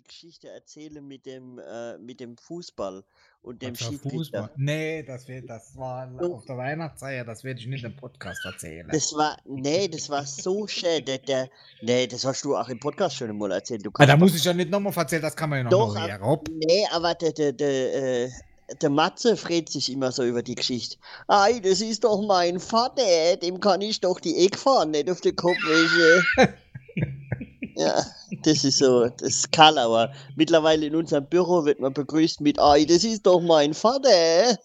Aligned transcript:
die 0.00 0.08
Geschichte 0.08 0.48
erzählen 0.48 1.06
mit 1.06 1.26
dem, 1.26 1.58
äh, 1.58 1.98
mit 1.98 2.20
dem 2.20 2.36
Fußball 2.36 3.04
und 3.42 3.62
dem 3.62 3.74
Schiedsrichter. 3.74 4.50
Nee, 4.56 5.02
das, 5.02 5.28
wird, 5.28 5.48
das 5.48 5.76
war 5.76 6.10
auf 6.20 6.44
der 6.44 6.56
Weihnachtsfeier, 6.56 7.24
das 7.24 7.44
werde 7.44 7.60
ich 7.60 7.66
nicht 7.66 7.84
im 7.84 7.96
Podcast 7.96 8.44
erzählen. 8.44 8.88
Das 8.90 9.12
war, 9.14 9.36
nee, 9.44 9.88
das 9.88 10.08
war 10.08 10.24
so 10.24 10.66
schön. 10.66 11.04
Der, 11.04 11.18
der, 11.18 11.48
nee, 11.82 12.06
das 12.06 12.24
hast 12.24 12.44
du 12.44 12.56
auch 12.56 12.68
im 12.68 12.80
Podcast 12.80 13.16
schon 13.16 13.36
mal 13.36 13.52
erzählt. 13.52 13.84
Du 13.84 13.90
Ah, 13.94 14.06
da 14.06 14.16
muss 14.16 14.34
ich 14.34 14.44
ja 14.44 14.54
nicht 14.54 14.70
nochmal 14.70 14.92
erzählen, 14.96 15.22
das 15.22 15.36
kann 15.36 15.50
man 15.50 15.64
ja 15.64 15.70
noch 15.70 15.94
hören. 15.94 16.22
Rob. 16.22 16.48
Nee, 16.48 16.86
aber 16.92 17.14
der, 17.14 17.32
der, 17.32 17.52
der, 17.52 18.24
äh, 18.24 18.30
der 18.80 18.90
Matze 18.90 19.36
freut 19.36 19.68
sich 19.68 19.92
immer 19.92 20.12
so 20.12 20.24
über 20.24 20.42
die 20.42 20.54
Geschichte. 20.54 20.96
Ei, 21.26 21.60
das 21.60 21.80
ist 21.80 22.04
doch 22.04 22.22
mein 22.26 22.60
Vater, 22.60 23.36
dem 23.36 23.60
kann 23.60 23.80
ich 23.80 24.00
doch 24.00 24.20
die 24.20 24.46
Eckfahren 24.46 24.92
nicht 24.92 25.10
auf 25.10 25.20
den 25.20 25.36
Kopf 25.36 25.58
wäsche. 25.66 26.54
ja, 27.80 28.04
das 28.44 28.64
ist 28.64 28.78
so, 28.78 29.06
das 29.08 29.28
ist 29.28 29.52
Karlauer. 29.52 30.12
Mittlerweile 30.36 30.86
in 30.86 30.94
unserem 30.94 31.24
Büro 31.26 31.64
wird 31.64 31.80
man 31.80 31.92
begrüßt 31.92 32.40
mit 32.40 32.58
Ei, 32.60 32.84
das 32.84 33.04
ist 33.04 33.26
doch 33.26 33.40
mein 33.40 33.74
Vater. 33.74 34.08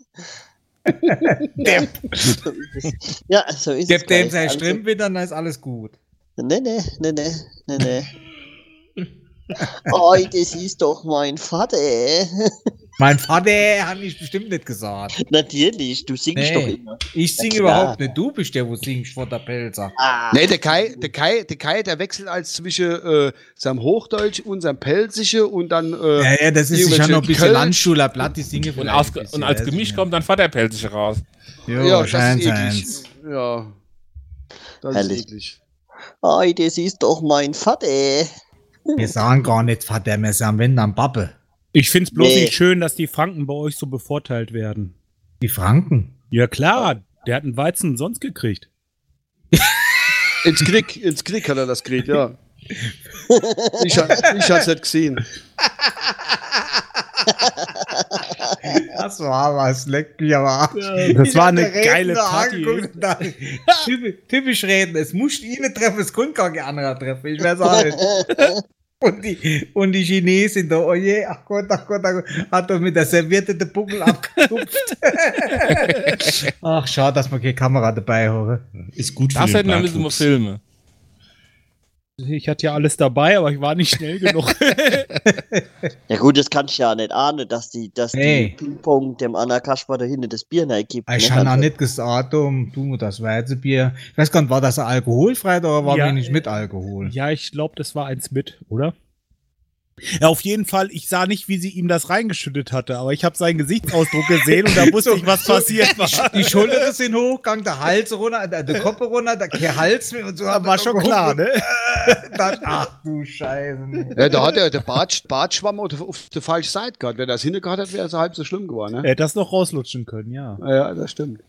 Der, 1.55 1.88
So 2.14 2.52
ist 2.52 2.86
es. 2.86 3.24
ja, 3.28 3.44
so 3.52 3.72
ist 3.72 3.90
der 3.90 3.98
es. 3.98 4.04
dem 4.04 4.08
gleich. 4.30 4.32
sein 4.32 4.48
Also- 4.50 4.60
Strümpf 4.60 4.86
wieder, 4.86 5.10
dann 5.10 5.16
ist 5.24 5.32
alles 5.32 5.60
gut. 5.60 5.91
Nee, 6.38 6.60
nee, 6.60 6.80
nee, 7.00 7.12
nee, 7.12 7.32
nee, 7.68 7.78
nee. 8.96 9.08
Ei, 9.49 10.23
das 10.31 10.55
ist 10.55 10.81
doch 10.81 11.04
mein 11.04 11.38
Vater. 11.38 11.77
Mein 12.98 13.20
Vater 13.20 13.52
hat 13.85 13.98
ich 13.99 14.18
bestimmt 14.18 14.48
nicht 14.49 14.66
gesagt. 14.66 15.21
Natürlich, 15.30 16.05
du 16.05 16.16
singst 16.16 16.44
Nee. 16.44 16.54
doch 16.54 16.66
immer. 16.66 16.98
Ich 17.13 17.35
singe 17.35 17.58
überhaupt 17.58 17.99
nicht. 17.99 18.18
Du 18.18 18.31
bist 18.31 18.55
der, 18.55 18.66
wo 18.66 18.77
singst 18.77 19.13
vor 19.13 19.26
der 19.26 19.40
Pelzer. 19.40 19.91
Ah, 19.98 20.31
Nee, 20.34 20.48
der 20.48 20.59
Kai, 20.59 20.95
der 20.98 21.09
Kai, 21.12 21.44
der 21.44 21.58
Kai, 21.58 21.84
der 21.84 21.99
wechselt 21.99 22.30
als 22.30 22.54
zwischen 22.54 22.90
äh, 22.90 23.34
seinem 23.54 23.81
Hochdeutsch 23.81 24.40
und 24.40 24.62
seinem 24.62 24.80
Pelzische 24.80 25.46
und 25.46 25.68
dann 25.73 25.91
äh, 25.91 26.23
Ja, 26.23 26.43
ja, 26.46 26.52
das 26.52 26.71
ist 26.71 26.80
irgendwelche 26.80 27.12
noch 27.12 27.21
ein 27.21 27.27
bisschen 27.27 27.41
Kölsch. 27.43 27.54
Landschuler 27.54 28.07
Blatt, 28.07 28.38
die 28.38 28.43
singe 28.43 28.71
Und, 28.71 28.87
aus, 28.87 29.07
ein 29.07 29.13
bisschen, 29.13 29.35
und 29.35 29.43
als 29.43 29.59
ich 29.59 29.65
Gemisch 29.70 29.93
kommt 29.93 30.13
dann 30.13 30.24
Vaterpelzig 30.24 30.90
raus. 30.90 31.18
Jo, 31.68 31.82
ja, 31.84 31.99
das 31.99 32.09
scheint 32.12 32.41
ist 32.41 32.48
eklig. 32.48 32.85
Ja, 33.30 33.74
das 34.82 34.96
Herrlich. 34.96 35.18
ist 35.20 35.26
eklig. 35.27 35.62
Ei, 36.21 36.54
das 36.54 36.77
ist 36.77 36.99
doch 37.04 37.21
mein 37.21 37.54
Vater. 37.54 37.87
Wir 38.98 39.08
sagen 39.08 39.44
gar 39.44 39.64
nicht 39.64 39.84
sagen 40.34 40.60
wenn 40.60 40.76
dann 40.76 40.96
Pappe. 40.96 41.32
Ich 41.72 41.90
finde 41.90 42.10
es 42.10 42.14
bloß 42.14 42.28
Nee. 42.28 42.41
nicht 42.41 42.54
schön, 42.54 42.80
dass 42.80 42.96
die 42.96 43.08
Franken 43.08 43.48
bei 43.48 43.54
euch 43.54 43.76
so 43.76 43.88
bevorteilt 43.88 44.54
werden. 44.54 44.94
Die 45.42 45.50
Franken. 45.50 46.16
Ja 46.30 46.48
klar, 46.48 47.02
der 47.27 47.36
hat 47.36 47.44
einen 47.44 47.58
Weizen 47.58 47.98
sonst 47.98 48.22
gekriegt. 48.22 48.70
Ins 50.44 50.64
Knick, 50.64 51.02
ins 51.04 51.24
Knick 51.24 51.50
hat 51.50 51.58
er 51.58 51.66
das 51.66 51.84
gekriegt, 51.84 52.08
ja. 52.08 52.38
Ich, 53.84 53.96
ich 53.96 53.98
hab's 53.98 54.68
nicht 54.68 54.82
gesehen. 54.84 55.26
Das 58.98 59.20
war 59.20 59.55
was, 59.55 59.88
leck 59.88 60.20
mich 60.20 60.35
aber 60.35 60.51
ab. 60.51 60.74
Das 60.76 61.29
Ich 61.29 61.35
war 61.35 61.48
eine 61.48 61.71
geile 61.71 62.13
Party. 62.13 62.65
Typisch, 63.85 64.16
typisch 64.28 64.63
reden, 64.63 64.96
es 64.96 65.13
muss 65.13 65.40
ihn 65.41 65.62
nicht 65.62 65.75
treffen, 65.75 66.00
es 66.00 66.13
kann 66.13 66.34
gar 66.34 66.52
kein 66.52 66.66
anderer 66.66 66.97
treffen, 66.97 67.28
ich 67.28 67.44
weiß 67.44 67.62
auch 67.62 67.84
nicht. 67.84 67.97
Und 69.00 69.24
die, 69.24 69.68
und 69.74 69.91
die 69.91 70.03
Chinesin 70.03 70.69
da, 70.69 70.78
oh 70.78 70.94
je, 70.94 71.25
ach 71.25 71.44
Gott, 71.46 71.66
ach 71.69 71.85
Gott, 71.85 72.02
ach 72.03 72.13
Gott, 72.13 72.25
hat 72.50 72.69
doch 72.69 72.79
mit 72.79 72.96
der 72.96 73.06
Serviette 73.06 73.53
den 73.53 73.72
Buckel 73.72 74.02
abgetupft. 74.02 74.97
ach, 76.62 76.88
schade, 76.88 77.16
dass 77.16 77.30
wir 77.30 77.40
keine 77.40 77.53
Kamera 77.53 77.91
dabei 77.91 78.30
haben. 78.30 78.59
Ist 78.94 79.13
gut 79.13 79.34
für 79.34 79.40
Das 79.40 79.53
hätten 79.53 79.69
wir 79.69 79.80
müssen 79.80 80.02
wir 80.02 80.09
filmen. 80.09 80.59
Ich 82.18 82.47
hatte 82.47 82.68
ja 82.68 82.74
alles 82.74 82.96
dabei, 82.96 83.38
aber 83.38 83.52
ich 83.52 83.59
war 83.59 83.75
nicht 83.75 83.94
schnell 83.94 84.19
genug. 84.19 84.46
Ja 86.08 86.18
gut, 86.18 86.38
das 86.38 86.50
kannst 86.50 86.78
du 86.78 86.84
ja 86.84 86.96
nicht 86.96 87.12
ahnen, 87.12 87.47
dass 87.47 87.69
die, 87.72 87.91
dass 87.94 88.13
Nee. 88.13 88.50
die 88.50 88.66
Ping-Pong 88.66 89.18
dem 89.18 89.35
Anna 89.35 89.59
Kasper 89.59 89.97
da 89.97 90.06
hinten 90.06 90.30
das 90.30 90.44
Bier 90.46 90.66
nicht 90.66 90.90
gibt. 90.90 91.09
Ich 91.12 91.30
habe 91.31 91.50
auch 91.50 91.56
nicht 91.58 91.78
gesagt, 91.78 92.34
um, 92.34 92.72
du, 92.74 92.96
das 92.96 93.22
Weizenbier. 93.22 93.94
Ich 94.12 94.18
weiß 94.18 94.31
gar 94.31 94.42
nicht, 94.42 94.50
war 94.50 94.62
das 94.62 94.80
alkoholfrei 94.80 95.58
oder 95.58 95.86
war 95.86 95.98
Ja, 95.98 96.08
wenig 96.08 96.30
äh, 96.30 96.31
mit 96.31 96.48
Alkohol? 96.48 97.09
ja, 97.12 97.30
ich 97.31 97.52
glaube, 97.52 97.74
das 97.78 97.96
war 97.96 98.06
eins 98.06 98.32
mit, 98.32 98.59
oder? 98.70 98.94
Ja, 100.20 100.28
auf 100.28 100.42
jeden 100.42 100.66
Fall, 100.66 100.90
ich 100.92 101.08
sah 101.08 101.26
nicht, 101.26 101.48
wie 101.48 101.58
sie 101.58 101.70
ihm 101.70 101.88
das 101.88 102.10
reingeschüttet 102.10 102.74
hatte, 102.74 102.98
aber 102.98 103.14
ich 103.14 103.24
habe 103.24 103.38
seinen 103.38 103.58
Gesichtsausdruck 103.58 104.28
gesehen 104.28 104.68
und 104.68 104.76
da 104.76 104.86
wusste 104.92 105.12
ich, 105.16 105.26
was 105.26 105.46
passiert 105.46 105.98
war. 105.98 106.10
Die 106.32 106.44
Schultern 106.44 106.92
sind 106.92 107.16
hochgegangen, 107.16 107.64
der 107.64 107.80
Hals 107.80 108.12
runter, 108.12 108.46
der, 108.46 108.64
der 108.64 108.82
Kopf 108.82 109.00
runter, 109.00 109.38
der 109.38 109.48
kein 109.48 109.74
Hals 109.76 110.12
und 110.14 110.38
so. 110.38 110.44
war 110.44 110.78
schon 110.78 111.00
klar, 111.00 111.34
ne? 111.34 111.48
äh, 111.50 112.16
Dann, 112.38 112.60
ach 112.66 112.90
du 113.06 113.24
Scheiße. 113.24 114.10
Ja, 114.18 114.28
da 114.28 114.46
hat 114.46 114.58
er 114.58 114.70
der 114.70 114.82
Bart, 114.82 115.24
Bartschwamm 115.30 115.80
auf, 115.80 116.02
auf 116.02 116.28
der 116.30 116.42
falschen 116.42 116.72
Seite 116.72 116.98
gehabt. 117.00 117.18
Wenn 117.18 117.30
er 117.30 117.34
das 117.36 117.42
hinten 117.42 117.62
gehabt 117.62 117.80
hat, 117.80 117.94
wäre 117.94 118.08
es 118.08 118.14
halb 118.14 118.36
so 118.36 118.44
schlimm 118.44 118.68
geworden. 118.68 118.96
Ne? 118.96 119.04
Er 119.06 119.12
hätte 119.12 119.24
das 119.24 119.36
noch 119.36 119.54
rauslutschen 119.54 120.06
können, 120.06 120.32
ja. 120.34 120.58
Ja, 120.62 120.94
das 120.94 121.12
stimmt. 121.12 121.40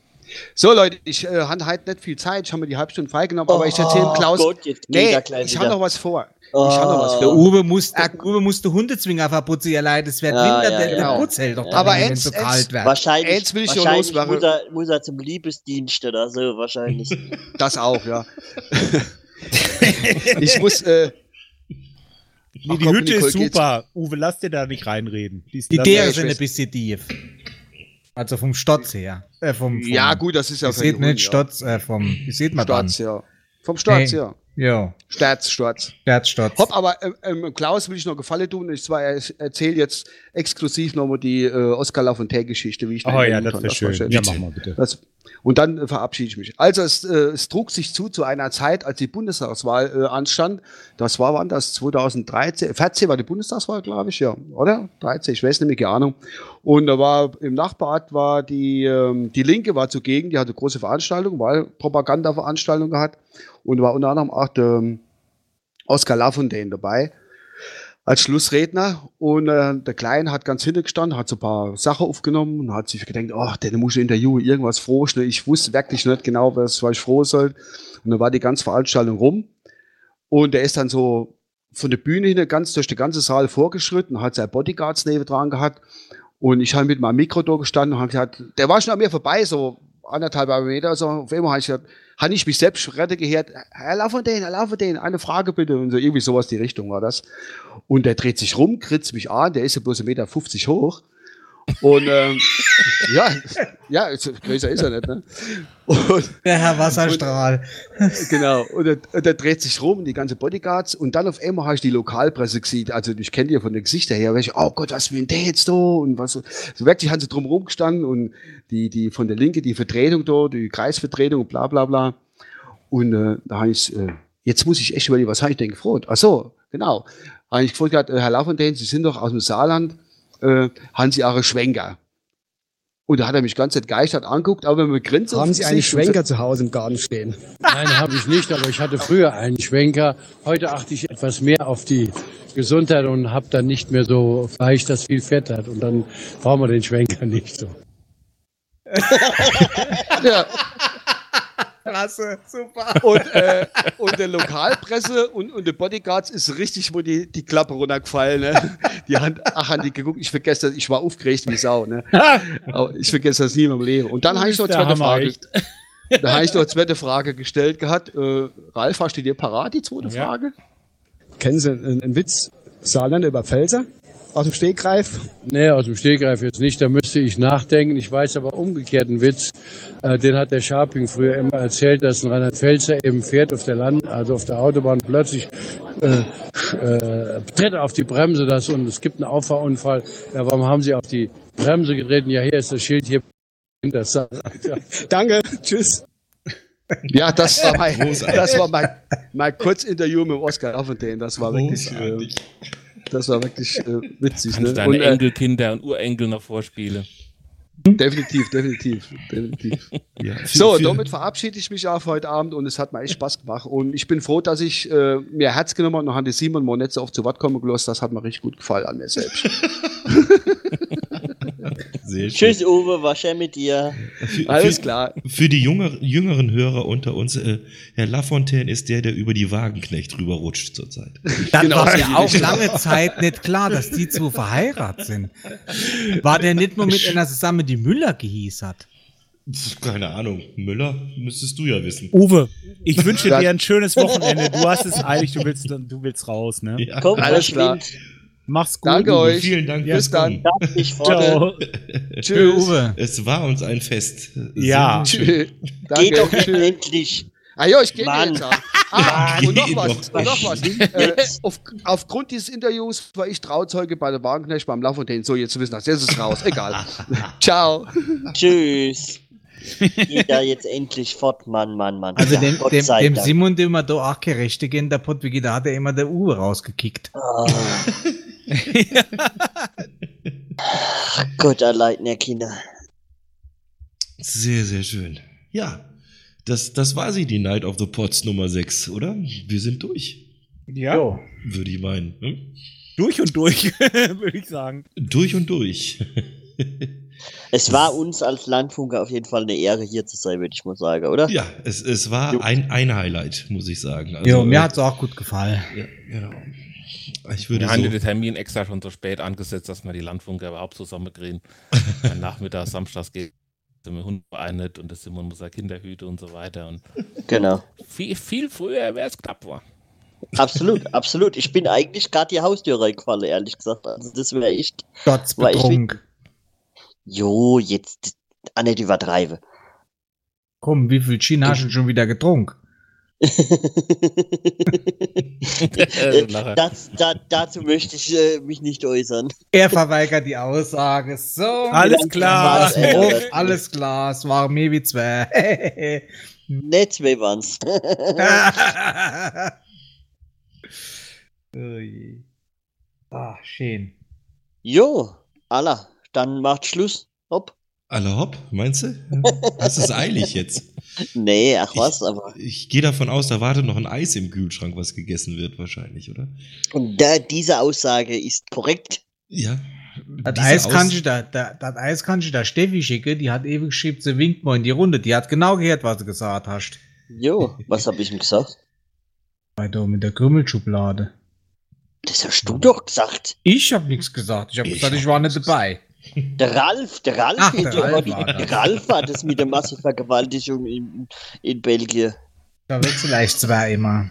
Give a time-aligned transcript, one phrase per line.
[0.54, 2.46] So, Leute, ich äh, habe halt nicht viel Zeit.
[2.46, 4.38] Ich habe mir die Halbstunde freigenommen, aber ich erzähle Oh Klaus.
[4.40, 6.26] Gott, jetzt nee, er ich habe noch was vor.
[6.52, 6.68] Oh.
[6.70, 7.36] Ich habe noch was Der vor.
[7.36, 10.96] Uwe musste, Uwe musste Hundezwinger verputzen, ja leid, es wird Ja, Winter, ja, der, der
[10.96, 11.18] genau.
[11.18, 12.84] Putz hält doch Aber drin, wenn es so kalt wird.
[12.84, 14.34] Wahrscheinlich, Eins will ich wahrscheinlich loswerden.
[14.34, 17.08] muss, er, muss er zum Liebesdienst oder so, wahrscheinlich.
[17.58, 18.24] Das auch, ja.
[20.40, 21.10] ich muss, äh,
[22.64, 23.54] Nee, Ach die komm, Hütte Nicole, ist geht's.
[23.54, 23.84] super.
[23.94, 25.44] Uwe, lass dir da nicht reinreden.
[25.52, 27.06] ist- Die Dere ich sind ein bisschen tief.
[28.16, 29.28] Also vom Stotz her.
[29.42, 32.02] Äh, vom, vom, ja, gut, das ist ja Ihr seht nicht Hunde, Stotz, äh, vom,
[32.26, 32.56] ihr seht ja.
[32.56, 32.64] mal.
[32.64, 33.22] Sturz, ja.
[33.62, 34.18] Vom Sturz, Hey.
[34.18, 34.34] ja.
[34.58, 35.92] Ja, Staatssturz.
[36.22, 36.58] Stotz.
[36.58, 38.72] Hopp, aber ähm, ähm, Klaus will ich noch Gefallen tun.
[38.72, 43.62] Ich zwar erzähle jetzt exklusiv nochmal die äh, Oskar Lafontaine-Geschichte, wie ich Oh ja, das
[43.62, 44.10] wäre schön.
[44.10, 44.72] Ja, mach mal bitte.
[44.74, 44.98] Das,
[45.42, 46.52] und dann äh, verabschiede ich mich.
[46.58, 50.60] Also es, äh, es trug sich zu zu einer Zeit, als die Bundestagswahl äh, anstand.
[50.96, 51.74] Das war wann das?
[51.74, 54.88] 2013, 14 war die Bundestagswahl, glaube ich, ja, oder?
[55.00, 56.14] 13, ich weiß nicht mehr, keine Ahnung.
[56.62, 60.78] Und da war im Nachbarort war die ähm, die Linke war zugegen, die hatte große
[60.78, 63.18] Veranstaltungen, Wahlpropaganda-Veranstaltungen gehabt
[63.64, 65.00] und war unter anderem auch der ähm,
[65.86, 67.12] Oskar Lafontaine dabei
[68.06, 72.06] als Schlussredner und äh, der Kleine hat ganz hinten gestanden, hat so ein paar Sachen
[72.06, 75.06] aufgenommen und hat sich gedacht, ach, den muss ich interviewen, irgendwas froh.
[75.06, 77.52] Ich wusste wirklich nicht genau, was, was ich froh soll.
[78.04, 79.48] Und dann war die ganze Veranstaltung rum
[80.28, 81.36] und er ist dann so
[81.72, 85.50] von der Bühne hin ganz durch den ganzen Saal vorgeschritten, hat seine Bodyguards neben dran
[85.50, 85.82] gehabt
[86.38, 89.00] und ich habe mit meinem Mikro da gestanden und habe gesagt, der war schon an
[89.00, 91.86] mir vorbei, so anderthalb Meter, so auf einmal habe ich gesagt,
[92.18, 95.98] habe ich mich selbst rette gehört, Herr Lafontaine, Herr Lafontaine, eine Frage bitte und so
[95.98, 97.22] irgendwie sowas die Richtung war das.
[97.88, 100.26] Und der dreht sich rum, kritzt mich an, der ist ja bloß 1,50 Meter
[100.72, 101.02] hoch.
[101.80, 102.38] Und ähm,
[103.12, 103.28] ja,
[103.88, 105.22] ja, größer ist er nicht, ne?
[105.86, 107.62] Und, Der Herr Wasserstrahl.
[108.30, 111.66] genau, und der, und der dreht sich rum, die ganze Bodyguards, und dann auf einmal
[111.66, 114.54] habe ich die Lokalpresse gesehen, also ich kenne die ja von den Gesichtern her, ich,
[114.54, 115.72] oh Gott, was will denn der jetzt da?
[115.72, 116.42] Und was so,
[116.74, 118.32] so wirklich haben sie drum rumgestanden und
[118.70, 122.14] die, die von der Linke, die Vertretung da, die Kreisvertretung bla bla bla.
[122.90, 124.12] Und äh, da habe ich, äh,
[124.44, 126.06] jetzt muss ich echt überlegen, was habe ich denn gefragt?
[126.08, 127.04] Ach so, genau.
[127.50, 129.96] Habe ich gefragt, äh, Herr Lafontaine, Sie sind doch aus dem Saarland,
[130.42, 131.98] äh, haben Sie Ihre Schwenker?
[133.06, 135.38] Und da hat er mich ganz entgeistert anguckt, aber mit Grinsen.
[135.38, 137.36] Haben Sie einen Schwenker zu Hause im Garten stehen?
[137.60, 140.16] Nein, habe ich nicht, aber ich hatte früher einen Schwenker.
[140.44, 142.10] Heute achte ich etwas mehr auf die
[142.56, 145.68] Gesundheit und habe dann nicht mehr so Fleisch, das viel Fett hat.
[145.68, 146.04] Und dann
[146.42, 147.68] brauchen wir den Schwenker nicht so.
[150.22, 150.46] Ja.
[151.86, 152.86] Klasse, super.
[153.04, 153.66] Und, äh,
[153.98, 158.40] und der Lokalpresse und, und der Bodyguards ist richtig, wo die, die Klappe runtergefallen.
[158.40, 158.78] Ne?
[159.08, 161.86] Die haben, ach, haben die geguckt, ich vergesse das, ich war aufgeregt wie Sau.
[161.86, 162.04] Ne?
[162.72, 164.10] Aber ich vergesse das nie in meinem Leben.
[164.10, 165.26] Und dann habe ich noch zweite Hammer, Frage.
[165.26, 165.48] echt.
[166.22, 168.14] Da habe ich noch eine zweite Frage gestellt gehabt.
[168.14, 170.26] Äh, Ralf, hast du dir parat, die zweite Ja.
[170.26, 170.52] Frage?
[171.40, 172.52] Kennen Sie einen, einen Witz?
[172.80, 173.84] Saarländer über Pfälzer?
[174.36, 175.18] Aus dem Stegreif?
[175.46, 177.96] Nee, aus dem Stegreif jetzt nicht, da müsste ich nachdenken.
[177.96, 179.50] Ich weiß aber umgekehrt einen Witz,
[180.02, 183.76] äh, den hat der Scharping früher immer erzählt, dass ein Rheinland-Pfälzer eben fährt auf der
[183.76, 185.48] Land, also auf der Autobahn plötzlich
[186.02, 186.18] äh,
[186.76, 190.02] äh, tritt auf die Bremse das und es gibt einen Auffahrunfall.
[190.34, 192.28] Ja, warum haben Sie auf die Bremse getreten?
[192.28, 193.22] Ja, hier ist das Schild hier.
[193.90, 194.28] Das er.
[195.08, 196.04] Danke, tschüss.
[197.04, 198.88] Ja, das war mein, das war mein,
[199.32, 201.16] mein Kurzinterview mit Oscar Lafontaine.
[201.16, 202.28] Das war wirklich, äh.
[203.10, 203.84] Das war wirklich äh,
[204.20, 204.52] witzig.
[204.54, 204.74] Kannst Ne?
[204.74, 207.04] deine Und, äh, Enkelkinder und Urenkel noch vorspielen.
[207.86, 209.90] definitiv, definitiv, definitiv.
[210.22, 213.02] Ja, für- So, für- damit verabschiede ich mich auch heute Abend und es hat mir
[213.02, 213.66] echt Spaß gemacht.
[213.66, 216.32] Und ich bin froh, dass ich äh, mir Herz genommen habe und noch an die
[216.32, 217.90] Simon nicht so oft zu Wort kommen gelassen.
[217.90, 219.46] Das hat mir richtig gut gefallen an mir selbst.
[222.06, 222.52] Sehr schön.
[222.52, 223.92] Tschüss, Uwe, war schön mit dir.
[224.18, 225.14] Für, Alles für, klar.
[225.26, 227.58] Für die jünger, jüngeren Hörer unter uns, äh,
[227.94, 231.12] Herr Lafontaine ist der, der über die Wagenknecht drüber rutscht zurzeit.
[231.52, 235.30] Das Genau, war ja auch lange Zeit nicht klar, dass die zwei verheiratet sind.
[236.22, 238.86] War der nicht nur mit einer zusammen, die Müller gehieß hat?
[239.80, 240.42] Keine Ahnung.
[240.56, 242.08] Müller müsstest du ja wissen.
[242.12, 242.48] Uwe,
[242.84, 244.50] ich wünsche dir ein schönes Wochenende.
[244.50, 246.76] Du hast es eilig, du willst, du willst raus, ne?
[246.80, 247.00] Ja.
[247.00, 247.76] Komm, Alles klar.
[247.78, 248.02] verschwind.
[248.46, 248.92] Mach's gut.
[248.92, 249.18] Danke Uwe.
[249.20, 249.40] euch.
[249.42, 250.42] Vielen Dank Bis dann.
[250.74, 250.94] Ich.
[250.94, 251.52] Ciao.
[252.20, 252.54] Tschüss.
[252.66, 252.94] Uwe.
[252.96, 254.30] Es war uns ein Fest.
[254.54, 255.02] Ja.
[255.04, 255.26] Tschüss.
[255.96, 256.36] Geht doch Danke.
[256.36, 256.56] jetzt Tschüss.
[256.68, 257.26] endlich.
[257.56, 258.50] Ah ja, ich gehe jetzt auch.
[258.92, 260.14] Ah, und noch Geh was, doch.
[260.14, 260.62] und noch was.
[260.62, 265.24] Äh, auf, aufgrund dieses Interviews war ich Trauzeuge bei der Wagenknecht beim Lafontaine.
[265.24, 265.86] So, jetzt wissen wir das.
[265.86, 266.40] Jetzt ist es raus.
[266.44, 266.74] Egal.
[267.40, 267.86] Ciao.
[268.32, 269.20] Tschüss.
[269.96, 272.14] Geht da jetzt endlich fort, Mann, Mann, Mann.
[272.16, 273.16] Also Ja, dem, dem, dem.
[273.16, 276.36] Simon, dem wir da auch gerecht gehen, der Pottwigi, da hat er immer der Uwe
[276.36, 277.10] rausgekickt.
[281.38, 282.50] Gott allein, ne Kinder.
[284.18, 285.20] Sehr, sehr schön.
[285.52, 285.84] Ja,
[286.44, 289.14] das, das war sie, die Night of the Pots Nummer 6, oder?
[289.16, 290.26] Wir sind durch,
[290.66, 292.14] Ja, würde ich meinen.
[292.20, 292.54] Hm?
[292.96, 294.84] durch und durch, würde ich sagen.
[294.96, 295.98] Durch und durch.
[297.50, 300.64] Es war uns als Landfunker auf jeden Fall eine Ehre, hier zu sein, würde ich
[300.64, 301.28] mal sagen, oder?
[301.28, 302.40] ja, es, es war Jo.
[302.40, 304.16] ein, ein Highlight, muss ich sagen.
[304.16, 305.62] Also, jo, mir äh, hat's auch gut gefallen.
[305.76, 306.30] Ja, genau.
[307.34, 310.00] Ich würde Wir haben so, den Termin extra schon so spät angesetzt, dass wir die
[310.00, 311.40] Landfunker überhaupt zusammenkriegen.
[312.02, 313.32] Am Nachmittag, samstags geht
[313.86, 316.66] sind wir Hund vereinet und das Simon muss er Kinder hüten und so weiter.
[316.68, 316.82] Und
[317.28, 317.62] Genau.
[317.86, 319.62] viel, viel früher wäre es knapp war.
[320.36, 321.36] Absolut, absolut.
[321.36, 323.86] Ich bin eigentlich gerade die Haustür reingefallen, ehrlich gesagt.
[323.86, 324.84] Also das wäre echt.
[325.04, 326.00] Gott War ich betrunken.
[327.04, 328.16] Jo, jetzt
[328.54, 329.40] ah, nicht übertreibe.
[330.58, 332.56] Komm, wie viel Gin hast du schon wieder getrunken?
[336.56, 339.28] Das, da, dazu möchte ich äh, mich nicht äußern.
[339.52, 341.16] Er verweigert die Aussage.
[341.16, 342.70] So, Alles klar.
[343.32, 345.26] Alles klar, es war mehr wie zwei.
[346.48, 347.58] Nicht zwei waren's.
[351.56, 352.20] oh je.
[353.10, 353.92] Ah, schön.
[354.62, 355.10] jo,
[355.48, 357.08] Allah, dann macht Schluss.
[357.30, 357.52] Hopp.
[357.88, 358.94] alle hopp, meinst du?
[359.58, 360.62] Das ist eilig jetzt.
[361.14, 362.34] Nee, ach was, aber.
[362.36, 366.10] Ich gehe davon aus, da wartet noch ein Eis im Kühlschrank, was gegessen wird, wahrscheinlich,
[366.10, 366.28] oder?
[366.72, 369.02] Und da, diese Aussage ist korrekt.
[369.28, 369.58] Ja.
[370.22, 373.46] Das Eis, kann ich da, da, das Eis kann ich da Steffi schicken, die hat
[373.46, 375.00] ewig geschrieben, sie winkt mal in die Runde.
[375.00, 376.78] Die hat genau gehört, was du gesagt hast.
[377.08, 378.58] Jo, was hab ich ihm gesagt?
[379.54, 381.12] Bei da mit der Krümelschublade.
[382.02, 383.36] Das hast du doch gesagt.
[383.42, 384.52] Ich habe nichts gesagt.
[384.52, 385.80] Ich habe Ich gesagt, ich war nicht dabei.
[386.16, 389.46] Der Ralf, der Ralf, Ach, der der, Ralf war, der Ralf war das mit der
[389.46, 391.08] Massenvergewaltigung in,
[391.42, 392.14] in Belgien.
[392.68, 394.08] Da wird vielleicht zwei immer.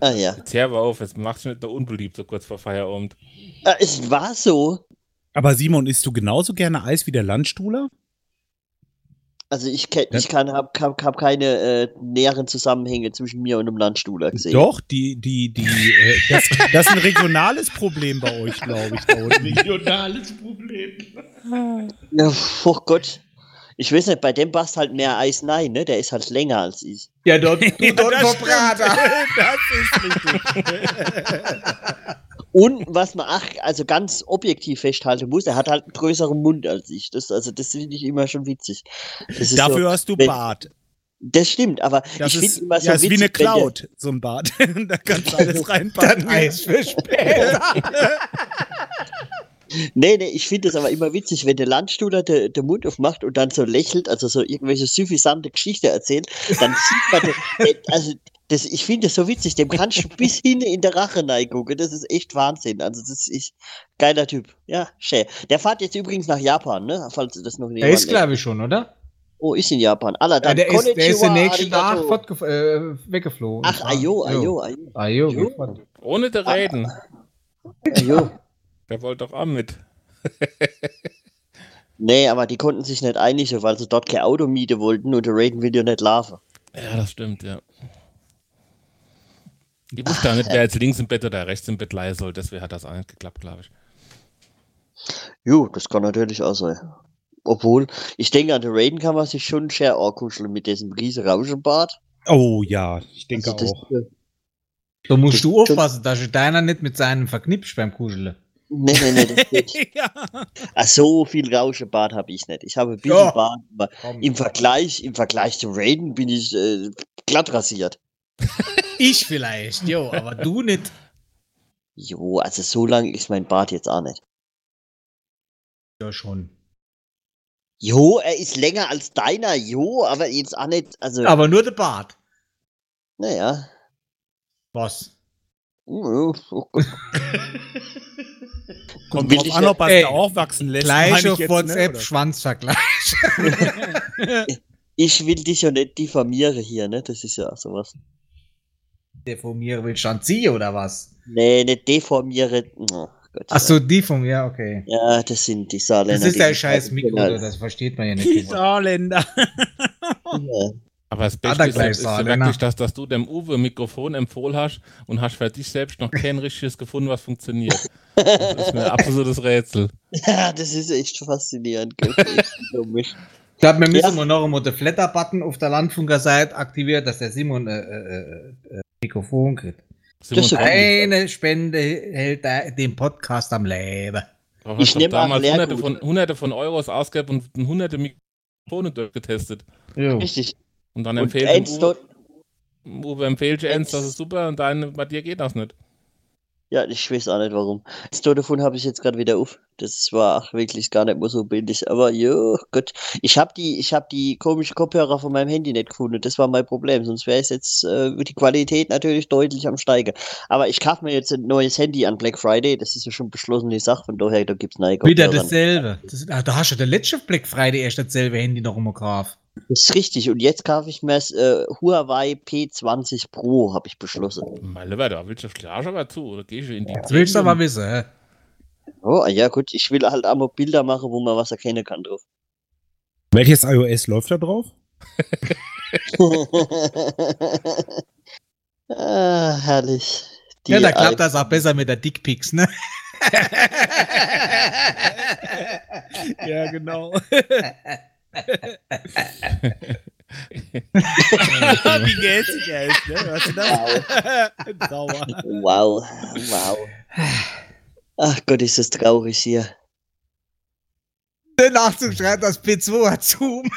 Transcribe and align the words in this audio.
Ah 0.00 0.12
ja. 0.12 0.36
Jetzt 0.36 0.54
hör 0.54 0.68
mal 0.68 0.78
auf, 0.78 1.00
jetzt 1.00 1.18
machst 1.18 1.44
du 1.44 1.48
nicht 1.48 1.62
nur 1.62 1.72
unbeliebt 1.72 2.16
so 2.16 2.24
kurz 2.24 2.46
vor 2.46 2.58
Feierabend. 2.58 3.16
Ah, 3.64 3.74
es 3.80 4.10
war 4.10 4.34
so. 4.34 4.86
Aber 5.34 5.54
Simon, 5.54 5.86
isst 5.86 6.06
du 6.06 6.12
genauso 6.12 6.54
gerne 6.54 6.84
Eis 6.84 7.06
wie 7.06 7.12
der 7.12 7.24
Landstuhler? 7.24 7.88
Also 9.52 9.68
ich, 9.68 9.90
kenn, 9.90 10.06
ich 10.12 10.28
kann, 10.30 10.50
hab, 10.50 10.80
hab, 10.80 11.02
hab 11.02 11.18
keine 11.18 11.44
äh, 11.44 11.88
näheren 12.00 12.46
Zusammenhänge 12.46 13.12
zwischen 13.12 13.42
mir 13.42 13.58
und 13.58 13.66
dem 13.66 13.76
Landstuhler 13.76 14.30
gesehen. 14.30 14.54
Doch, 14.54 14.80
die, 14.80 15.14
die, 15.16 15.52
die, 15.52 15.66
äh, 15.66 16.18
das, 16.30 16.48
das 16.72 16.86
ist 16.86 16.92
ein 16.92 16.98
regionales 17.00 17.68
Problem 17.68 18.18
bei 18.18 18.40
euch, 18.40 18.58
glaube 18.58 18.96
ich. 18.96 19.06
Regionales 19.14 20.32
Problem. 20.38 20.96
Ja, 22.12 22.32
oh 22.64 22.78
Gott. 22.86 23.20
Ich 23.76 23.92
weiß 23.92 24.06
nicht, 24.06 24.22
bei 24.22 24.32
dem 24.32 24.52
passt 24.52 24.78
halt 24.78 24.94
mehr 24.94 25.18
Eis 25.18 25.42
nein, 25.42 25.72
ne? 25.72 25.84
Der 25.84 25.98
ist 25.98 26.12
halt 26.12 26.30
länger 26.30 26.56
als 26.58 26.82
ich. 26.82 27.10
Ja, 27.26 27.36
dort, 27.36 27.60
du 27.78 27.84
Ja, 27.84 27.92
dort 27.92 28.14
das. 28.14 28.36
Das 29.36 29.56
ist 29.74 30.04
richtig. 30.04 30.40
Und 32.52 32.84
was 32.86 33.14
man 33.14 33.26
ach, 33.28 33.44
also 33.62 33.84
ganz 33.84 34.22
objektiv 34.26 34.80
festhalten 34.80 35.28
muss, 35.30 35.46
er 35.46 35.54
hat 35.56 35.68
halt 35.68 35.84
einen 35.84 35.92
größeren 35.92 36.40
Mund 36.42 36.66
als 36.66 36.90
ich. 36.90 37.10
Das, 37.10 37.30
also 37.30 37.50
das 37.50 37.68
finde 37.68 37.96
ich 37.96 38.04
immer 38.04 38.26
schon 38.28 38.44
witzig. 38.46 38.84
Das 39.28 39.38
ist 39.40 39.58
Dafür 39.58 39.84
so, 39.84 39.90
hast 39.90 40.08
du 40.08 40.14
wenn- 40.18 40.26
Bart. 40.26 40.70
Das 41.24 41.48
stimmt, 41.48 41.80
aber 41.82 42.02
Das 42.18 42.34
ich 42.34 42.40
finde 42.40 42.60
immer 42.64 42.80
so 42.80 42.86
ja, 42.88 42.94
ist 42.94 43.02
wie 43.02 43.06
eine 43.06 43.14
witzig, 43.16 43.32
Cloud, 43.34 43.88
so 43.96 44.08
ein 44.08 44.20
Bad. 44.20 44.50
da 44.88 44.96
kannst 44.96 45.32
du 45.32 45.36
alles 45.36 45.68
reinpacken. 45.68 46.26
Eis 46.28 46.62
für 46.62 46.82
später. 46.82 47.60
Nee, 49.94 50.18
nee, 50.18 50.28
ich 50.28 50.46
finde 50.48 50.68
es 50.68 50.76
aber 50.76 50.90
immer 50.90 51.14
witzig, 51.14 51.46
wenn 51.46 51.56
der 51.56 51.66
Landstuhler 51.66 52.22
den 52.22 52.52
den 52.52 52.66
Mund 52.66 52.86
aufmacht 52.86 53.24
und 53.24 53.38
dann 53.38 53.48
so 53.50 53.64
lächelt, 53.64 54.06
also 54.06 54.28
so 54.28 54.42
irgendwelche 54.42 54.86
suffisante 54.86 55.50
Geschichte 55.50 55.88
erzählt, 55.88 56.26
dann 56.60 56.74
sieht 56.74 57.12
man, 57.12 57.22
den- 57.22 57.76
also 57.86 58.12
das, 58.52 58.66
ich 58.66 58.84
finde 58.84 59.06
es 59.06 59.14
so 59.14 59.26
witzig, 59.26 59.54
dem 59.54 59.68
kannst 59.68 60.04
du 60.04 60.08
bis 60.16 60.40
hin 60.40 60.60
in 60.60 60.80
der 60.80 60.94
Rache 60.94 61.24
gucken. 61.48 61.76
Das 61.76 61.92
ist 61.92 62.08
echt 62.10 62.34
Wahnsinn. 62.34 62.82
Also 62.82 63.00
das 63.00 63.28
ist 63.28 63.54
geiler 63.98 64.26
Typ. 64.26 64.54
Ja, 64.66 64.88
schön. 64.98 65.24
Der 65.48 65.58
fährt 65.58 65.80
jetzt 65.80 65.94
übrigens 65.94 66.26
nach 66.26 66.38
Japan, 66.38 66.86
ne? 66.86 67.08
Falls 67.12 67.34
du 67.34 67.42
das 67.42 67.58
noch 67.58 67.68
nicht 67.68 67.82
Der 67.82 67.90
ist, 67.90 68.08
glaube 68.08 68.34
ich, 68.34 68.40
schon, 68.40 68.60
oder? 68.60 68.94
Oh, 69.38 69.54
ist 69.54 69.72
in 69.72 69.80
Japan. 69.80 70.14
Aller 70.16 70.42
Ja, 70.44 70.54
der, 70.54 70.68
ist, 70.70 70.86
der 70.86 70.96
ist 71.08 71.20
der 71.22 71.28
Konnichiwa, 71.28 71.32
nächste 71.32 71.70
Tag 71.70 72.30
äh, 72.42 72.96
weggeflogen. 73.10 73.64
Ach, 73.64 73.84
ayo, 73.86 74.24
ayo, 74.24 74.60
ayo. 74.60 74.76
Ayo, 74.94 75.28
Jo. 75.30 75.46
geht 75.46 75.56
fort. 75.56 75.80
Ohne 76.02 76.30
zu 76.30 76.46
reden. 76.46 76.86
ayo. 77.96 78.30
Der 78.88 79.02
wollte 79.02 79.24
doch 79.24 79.32
auch 79.32 79.46
mit. 79.46 79.74
Nee, 82.04 82.26
aber 82.28 82.48
die 82.48 82.56
konnten 82.56 82.82
sich 82.82 83.00
nicht 83.00 83.16
einigen, 83.16 83.62
weil 83.62 83.78
sie 83.78 83.86
dort 83.86 84.08
kein 84.08 84.22
Auto 84.22 84.48
mieten 84.48 84.80
wollten 84.80 85.14
und 85.14 85.24
der 85.24 85.34
Raiden 85.36 85.62
will 85.62 85.74
ja 85.76 85.84
nicht 85.84 86.00
laufen. 86.00 86.38
Ja, 86.74 86.96
das 86.96 87.12
stimmt, 87.12 87.44
ja. 87.44 87.60
Ich 89.94 90.06
wusste 90.08 90.28
ja 90.28 90.34
nicht, 90.34 90.48
wer 90.50 90.62
jetzt 90.62 90.74
links 90.78 90.98
im 90.98 91.06
Bett 91.06 91.24
oder 91.24 91.46
rechts 91.46 91.68
im 91.68 91.76
Bett 91.76 91.92
leihen 91.92 92.14
soll. 92.14 92.32
Deswegen 92.32 92.62
hat 92.62 92.72
das 92.72 92.84
auch 92.84 92.94
nicht 92.96 93.08
geklappt, 93.08 93.40
glaube 93.40 93.60
ich. 93.62 93.70
Jo, 95.44 95.68
das 95.68 95.88
kann 95.88 96.02
natürlich 96.02 96.42
auch 96.42 96.54
sein. 96.54 96.76
Obwohl, 97.44 97.86
ich 98.16 98.30
denke, 98.30 98.54
an 98.54 98.62
den 98.62 98.70
Raiden 98.72 98.98
kann 99.00 99.14
man 99.16 99.26
sich 99.26 99.44
schon 99.44 99.68
schwer 99.70 99.96
ankuscheln 99.96 100.52
mit 100.52 100.66
diesem 100.66 100.92
riesen 100.92 101.26
Rauschenbart. 101.26 101.98
Oh 102.26 102.62
ja, 102.66 103.00
ich 103.14 103.26
denke 103.26 103.50
Also 103.52 103.64
das, 103.64 103.72
auch. 103.72 103.90
äh, 103.90 104.06
Da 105.08 105.16
musst 105.16 105.42
du 105.42 105.60
aufpassen, 105.60 106.02
dass 106.04 106.20
sich 106.20 106.30
deiner 106.30 106.62
nicht 106.62 106.82
mit 106.82 106.96
seinen 106.96 107.26
verknipst 107.26 107.74
beim 107.74 107.92
Kuscheln. 107.92 108.36
Nee, 108.68 108.92
nee, 109.02 109.12
nee, 109.12 109.26
das 109.26 109.50
geht. 109.50 109.94
ja. 109.94 110.08
Ach, 110.74 110.86
so 110.86 111.24
viel 111.24 111.52
Rauschenbart 111.54 112.12
habe 112.14 112.32
ich 112.32 112.46
nicht. 112.46 112.62
Ich 112.64 112.76
habe 112.76 112.92
ein 112.92 112.96
bisschen 113.00 113.18
Ja. 113.18 113.32
Bart, 113.32 113.58
aber 113.76 113.90
im 114.22 114.36
Vergleich, 114.36 115.02
im 115.02 115.14
Vergleich 115.16 115.58
zum 115.58 115.72
Raiden 115.74 116.14
bin 116.14 116.28
ich 116.28 116.54
äh, 116.54 116.88
glatt 117.26 117.52
rasiert. 117.52 117.98
Ich 118.98 119.26
vielleicht, 119.26 119.88
jo, 119.88 120.12
aber 120.12 120.34
du 120.36 120.62
nicht. 120.62 120.92
Jo, 121.96 122.38
also 122.38 122.62
so 122.62 122.86
lang 122.86 123.12
ist 123.12 123.30
mein 123.30 123.44
Bart 123.46 123.72
jetzt 123.72 123.88
auch 123.88 124.00
nicht. 124.02 124.22
Ja, 126.00 126.12
schon. 126.12 126.50
Jo, 127.80 128.18
er 128.20 128.36
ist 128.38 128.56
länger 128.56 128.90
als 128.90 129.12
deiner, 129.12 129.54
jo, 129.54 130.04
aber 130.04 130.28
jetzt 130.28 130.56
auch 130.56 130.68
nicht, 130.68 131.02
also, 131.02 131.24
Aber 131.26 131.48
nur 131.48 131.64
der 131.64 131.72
Bart. 131.72 132.16
naja. 133.18 133.68
Was? 134.72 135.18
Ja, 135.86 135.94
oh. 135.94 136.32
Kommt 139.10 139.30
Will 139.30 139.38
drauf 139.38 139.46
ich 139.46 139.52
an, 139.54 139.64
ja- 139.64 139.70
ob 139.70 139.80
er 139.80 139.88
es 140.00 140.04
auch 140.06 140.34
wachsen 140.36 140.68
lässt. 140.68 140.84
Gleich 140.84 141.28
auf 141.28 141.38
jetzt, 141.40 141.50
WhatsApp 141.50 141.94
ne? 141.94 142.00
Schwanzvergleich. 142.00 142.76
Ich 144.94 145.24
will 145.24 145.36
dich 145.36 145.62
ja 145.62 145.70
nicht 145.70 145.96
diffamieren 145.96 146.54
hier, 146.58 146.86
ne? 146.86 147.02
Das 147.02 147.24
ist 147.24 147.36
ja 147.36 147.56
sowas. 147.56 147.94
Deformieren 149.26 149.84
willst 149.84 150.04
du 150.04 150.08
dann 150.08 150.22
ziehen 150.22 150.52
oder 150.52 150.74
was? 150.74 151.14
Nee, 151.26 151.64
nicht 151.64 151.86
deformieren. 151.86 152.64
Oh 152.76 153.08
Gott. 153.32 153.46
Ach 153.48 153.60
so, 153.60 153.78
die 153.78 154.02
vom, 154.02 154.24
ja, 154.24 154.46
okay. 154.46 154.84
Ja, 154.86 155.22
das 155.22 155.44
sind 155.44 155.72
die 155.72 155.78
Saarländer. 155.78 156.26
Das 156.26 156.34
ist 156.34 156.42
sind 156.42 156.56
scheiß 156.56 156.90
Mikro, 156.90 157.16
das 157.16 157.56
versteht 157.56 157.96
man 157.96 158.08
ja 158.08 158.14
Die 158.14 158.28
nicht. 158.28 158.48
Saarländer. 158.48 159.24
Ja. 160.34 160.70
Aber 161.10 161.24
das 161.24 161.34
Hat 161.34 161.42
Beste 161.42 161.62
er 161.62 161.68
ist, 161.68 161.74
gleich 161.74 161.90
ist 161.90 162.04
ne? 162.04 162.24
wirklich, 162.24 162.56
dass, 162.56 162.74
dass 162.74 162.94
du 162.94 163.04
dem 163.04 163.28
Uwe 163.28 163.56
ein 163.56 163.60
Mikrofon 163.60 164.14
empfohlen 164.14 164.56
hast 164.56 164.80
und 165.06 165.20
hast 165.20 165.36
für 165.36 165.50
dich 165.50 165.68
selbst 165.68 166.00
noch 166.00 166.10
kein 166.10 166.38
richtiges 166.38 166.78
gefunden, 166.78 167.10
was 167.10 167.20
funktioniert. 167.20 167.78
Das 168.16 168.68
ist 168.68 168.72
mir 168.72 168.86
ein 168.86 168.90
absolutes 168.98 169.42
Rätsel. 169.42 169.88
Ja, 170.10 170.54
das 170.54 170.72
ist 170.72 170.90
echt 170.90 171.18
faszinierend. 171.18 171.92
Ich 173.62 173.64
glaube, 173.64 173.78
wir 173.78 173.90
müssen 173.90 174.18
Ja. 174.18 174.24
noch 174.24 174.42
einmal 174.44 174.60
den 174.60 174.72
Flatter-Button 174.72 175.40
auf 175.40 175.56
der 175.56 175.68
Landfunker-Seite 175.68 176.56
aktivieren, 176.56 177.04
dass 177.04 177.18
der 177.18 177.30
Simon 177.30 177.68
äh, 177.68 177.78
äh, 177.78 178.54
äh, 178.70 178.80
Mikrofon 179.04 179.54
kriegt. 179.54 179.84
Simon, 180.20 180.58
Eine 180.58 181.28
Spende 181.28 181.78
hält 181.78 182.44
den 182.76 182.96
Podcast 182.96 183.52
am 183.52 183.64
Leben. 183.64 184.20
hast 184.64 184.80
Ich 184.80 184.94
doch 184.94 184.98
nehm 184.98 185.06
auch 185.10 185.12
damals 185.12 185.48
hunderte 185.48 185.78
von, 185.78 186.00
hunderte 186.00 186.34
von 186.34 186.50
Euros 186.50 186.88
ausgegeben 186.88 187.40
und 187.54 187.68
hunderte 187.68 187.98
Mikrofone 187.98 188.90
durchgetestet. 188.90 189.64
Jo. 189.94 190.18
Richtig. 190.18 190.56
Und 190.94 191.04
dann 191.04 191.16
empfehlt 191.18 191.70
Uwe, 191.70 191.96
Uwe 192.84 193.26
empfiehlt 193.26 193.64
eins, 193.64 193.92
das 193.92 194.04
ist 194.04 194.16
super 194.16 194.48
und 194.48 194.58
dein, 194.58 194.92
bei 194.92 195.04
dir 195.04 195.22
geht 195.22 195.38
das 195.38 195.54
nicht. 195.54 195.72
Ja, 196.72 196.86
ich 196.86 197.10
weiß 197.10 197.28
auch 197.28 197.38
nicht 197.38 197.52
warum. 197.52 197.82
Das 198.10 198.22
Telefon 198.22 198.62
habe 198.62 198.76
ich 198.76 198.84
jetzt 198.84 199.02
gerade 199.02 199.18
wieder 199.18 199.36
auf. 199.36 199.58
Das 199.76 200.08
war 200.10 200.48
wirklich 200.52 200.88
gar 200.88 201.04
nicht 201.04 201.20
mehr 201.20 201.28
so 201.28 201.44
billig. 201.44 201.90
Aber 201.90 202.10
jo, 202.10 202.56
Gott. 202.70 202.92
Ich 203.20 203.36
habe 203.36 203.52
die, 203.54 203.78
ich 203.78 203.92
habe 203.92 204.06
die 204.10 204.38
komischen 204.38 204.74
Kopfhörer 204.74 205.18
von 205.18 205.32
meinem 205.32 205.50
Handy 205.50 205.74
nicht 205.74 205.90
gefunden. 205.90 206.18
Das 206.22 206.38
war 206.38 206.48
mein 206.48 206.64
Problem. 206.64 207.04
Sonst 207.04 207.26
wäre 207.26 207.40
es 207.40 207.50
jetzt 207.50 207.84
äh, 207.84 208.16
die 208.16 208.32
Qualität 208.32 208.88
natürlich 208.88 209.28
deutlich 209.28 209.68
am 209.68 209.76
Steigen. 209.76 210.14
Aber 210.48 210.66
ich 210.66 210.80
kaufe 210.80 211.04
mir 211.04 211.12
jetzt 211.12 211.30
ein 211.30 211.42
neues 211.42 211.76
Handy 211.76 212.06
an 212.06 212.16
Black 212.16 212.38
Friday. 212.38 212.78
Das 212.78 212.96
ist 212.96 213.04
ja 213.04 213.12
schon 213.12 213.28
beschlossene 213.28 213.78
Sache. 213.78 214.04
Von 214.06 214.16
daher, 214.16 214.46
da 214.46 214.54
gibt 214.54 214.74
es 214.74 214.78
neue 214.78 214.98
Wieder 215.04 215.26
Kopfhörer. 215.26 215.42
dasselbe. 215.42 215.98
Das, 216.10 216.26
ah, 216.30 216.42
da 216.42 216.56
hast 216.56 216.70
du 216.70 216.76
der 216.76 216.86
letzte 216.86 217.18
Black 217.18 217.46
Friday 217.46 217.82
erst 217.82 217.98
dasselbe 217.98 218.38
Handy 218.38 218.62
noch 218.62 218.78
immer 218.78 218.94
gekauft. 218.94 219.36
Das 219.54 219.82
ist 219.82 219.94
richtig. 219.94 220.30
Und 220.30 220.40
jetzt 220.40 220.64
kaufe 220.64 220.88
ich 220.88 221.02
mir 221.02 221.14
das 221.14 221.30
äh, 221.30 221.64
Huawei 221.80 222.32
P20 222.32 223.26
Pro, 223.30 223.74
habe 223.74 223.86
ich 223.86 223.98
beschlossen. 223.98 224.44
Mein 224.62 224.88
Lieber, 224.88 225.08
da 225.08 225.26
willst 225.26 225.44
du 225.44 225.48
klar 225.48 225.86
aber 225.86 226.08
zu, 226.08 226.24
oder 226.24 226.44
gehst 226.44 226.70
du 226.70 226.76
in 226.76 226.86
die 226.86 226.94
Das 226.94 227.10
willst 227.10 227.34
du 227.34 227.40
aber 227.40 227.58
wissen, 227.58 227.84
hä? 227.84 228.04
Oh, 229.02 229.26
ja 229.26 229.48
gut, 229.48 229.74
ich 229.74 229.90
will 229.90 230.02
halt 230.02 230.24
einmal 230.24 230.48
Bilder 230.48 230.82
machen, 230.82 231.10
wo 231.10 231.20
man 231.20 231.36
was 231.36 231.50
erkennen 231.50 231.84
kann 231.84 232.02
drauf. 232.02 232.22
Welches 233.32 233.64
iOS 233.64 234.06
läuft 234.06 234.30
da 234.30 234.38
drauf? 234.38 234.66
ah, 238.88 239.58
herrlich. 239.58 240.24
Die 240.66 240.72
Ja, 240.72 240.80
da 240.80 240.92
klappt 240.92 241.20
das 241.20 241.34
auch 241.34 241.44
besser 241.44 241.74
mit 241.74 241.88
der 241.88 241.96
Dickpics, 241.96 242.52
ne? 242.52 242.68
Ja, 246.46 246.70
genau. 246.70 247.12
Wie 250.92 252.14
gehässig 252.20 252.68
er 252.68 252.86
ist, 252.86 253.08
ne? 253.08 253.24
Hörst 253.24 253.46
du 253.48 253.52
das? 253.52 254.88
Sauer. 254.88 255.26
Wow, 255.62 256.02
wow. 256.48 256.78
Ach 258.16 258.40
Gott, 258.46 258.62
ist 258.62 258.78
das 258.78 258.90
traurig 258.90 259.38
hier. 259.38 259.66
Den 261.58 261.74
Nachzug 261.74 262.14
schreibt 262.14 262.42
das 262.42 262.62
P2 262.62 263.10
hat 263.10 263.22
Zoom. 263.22 263.70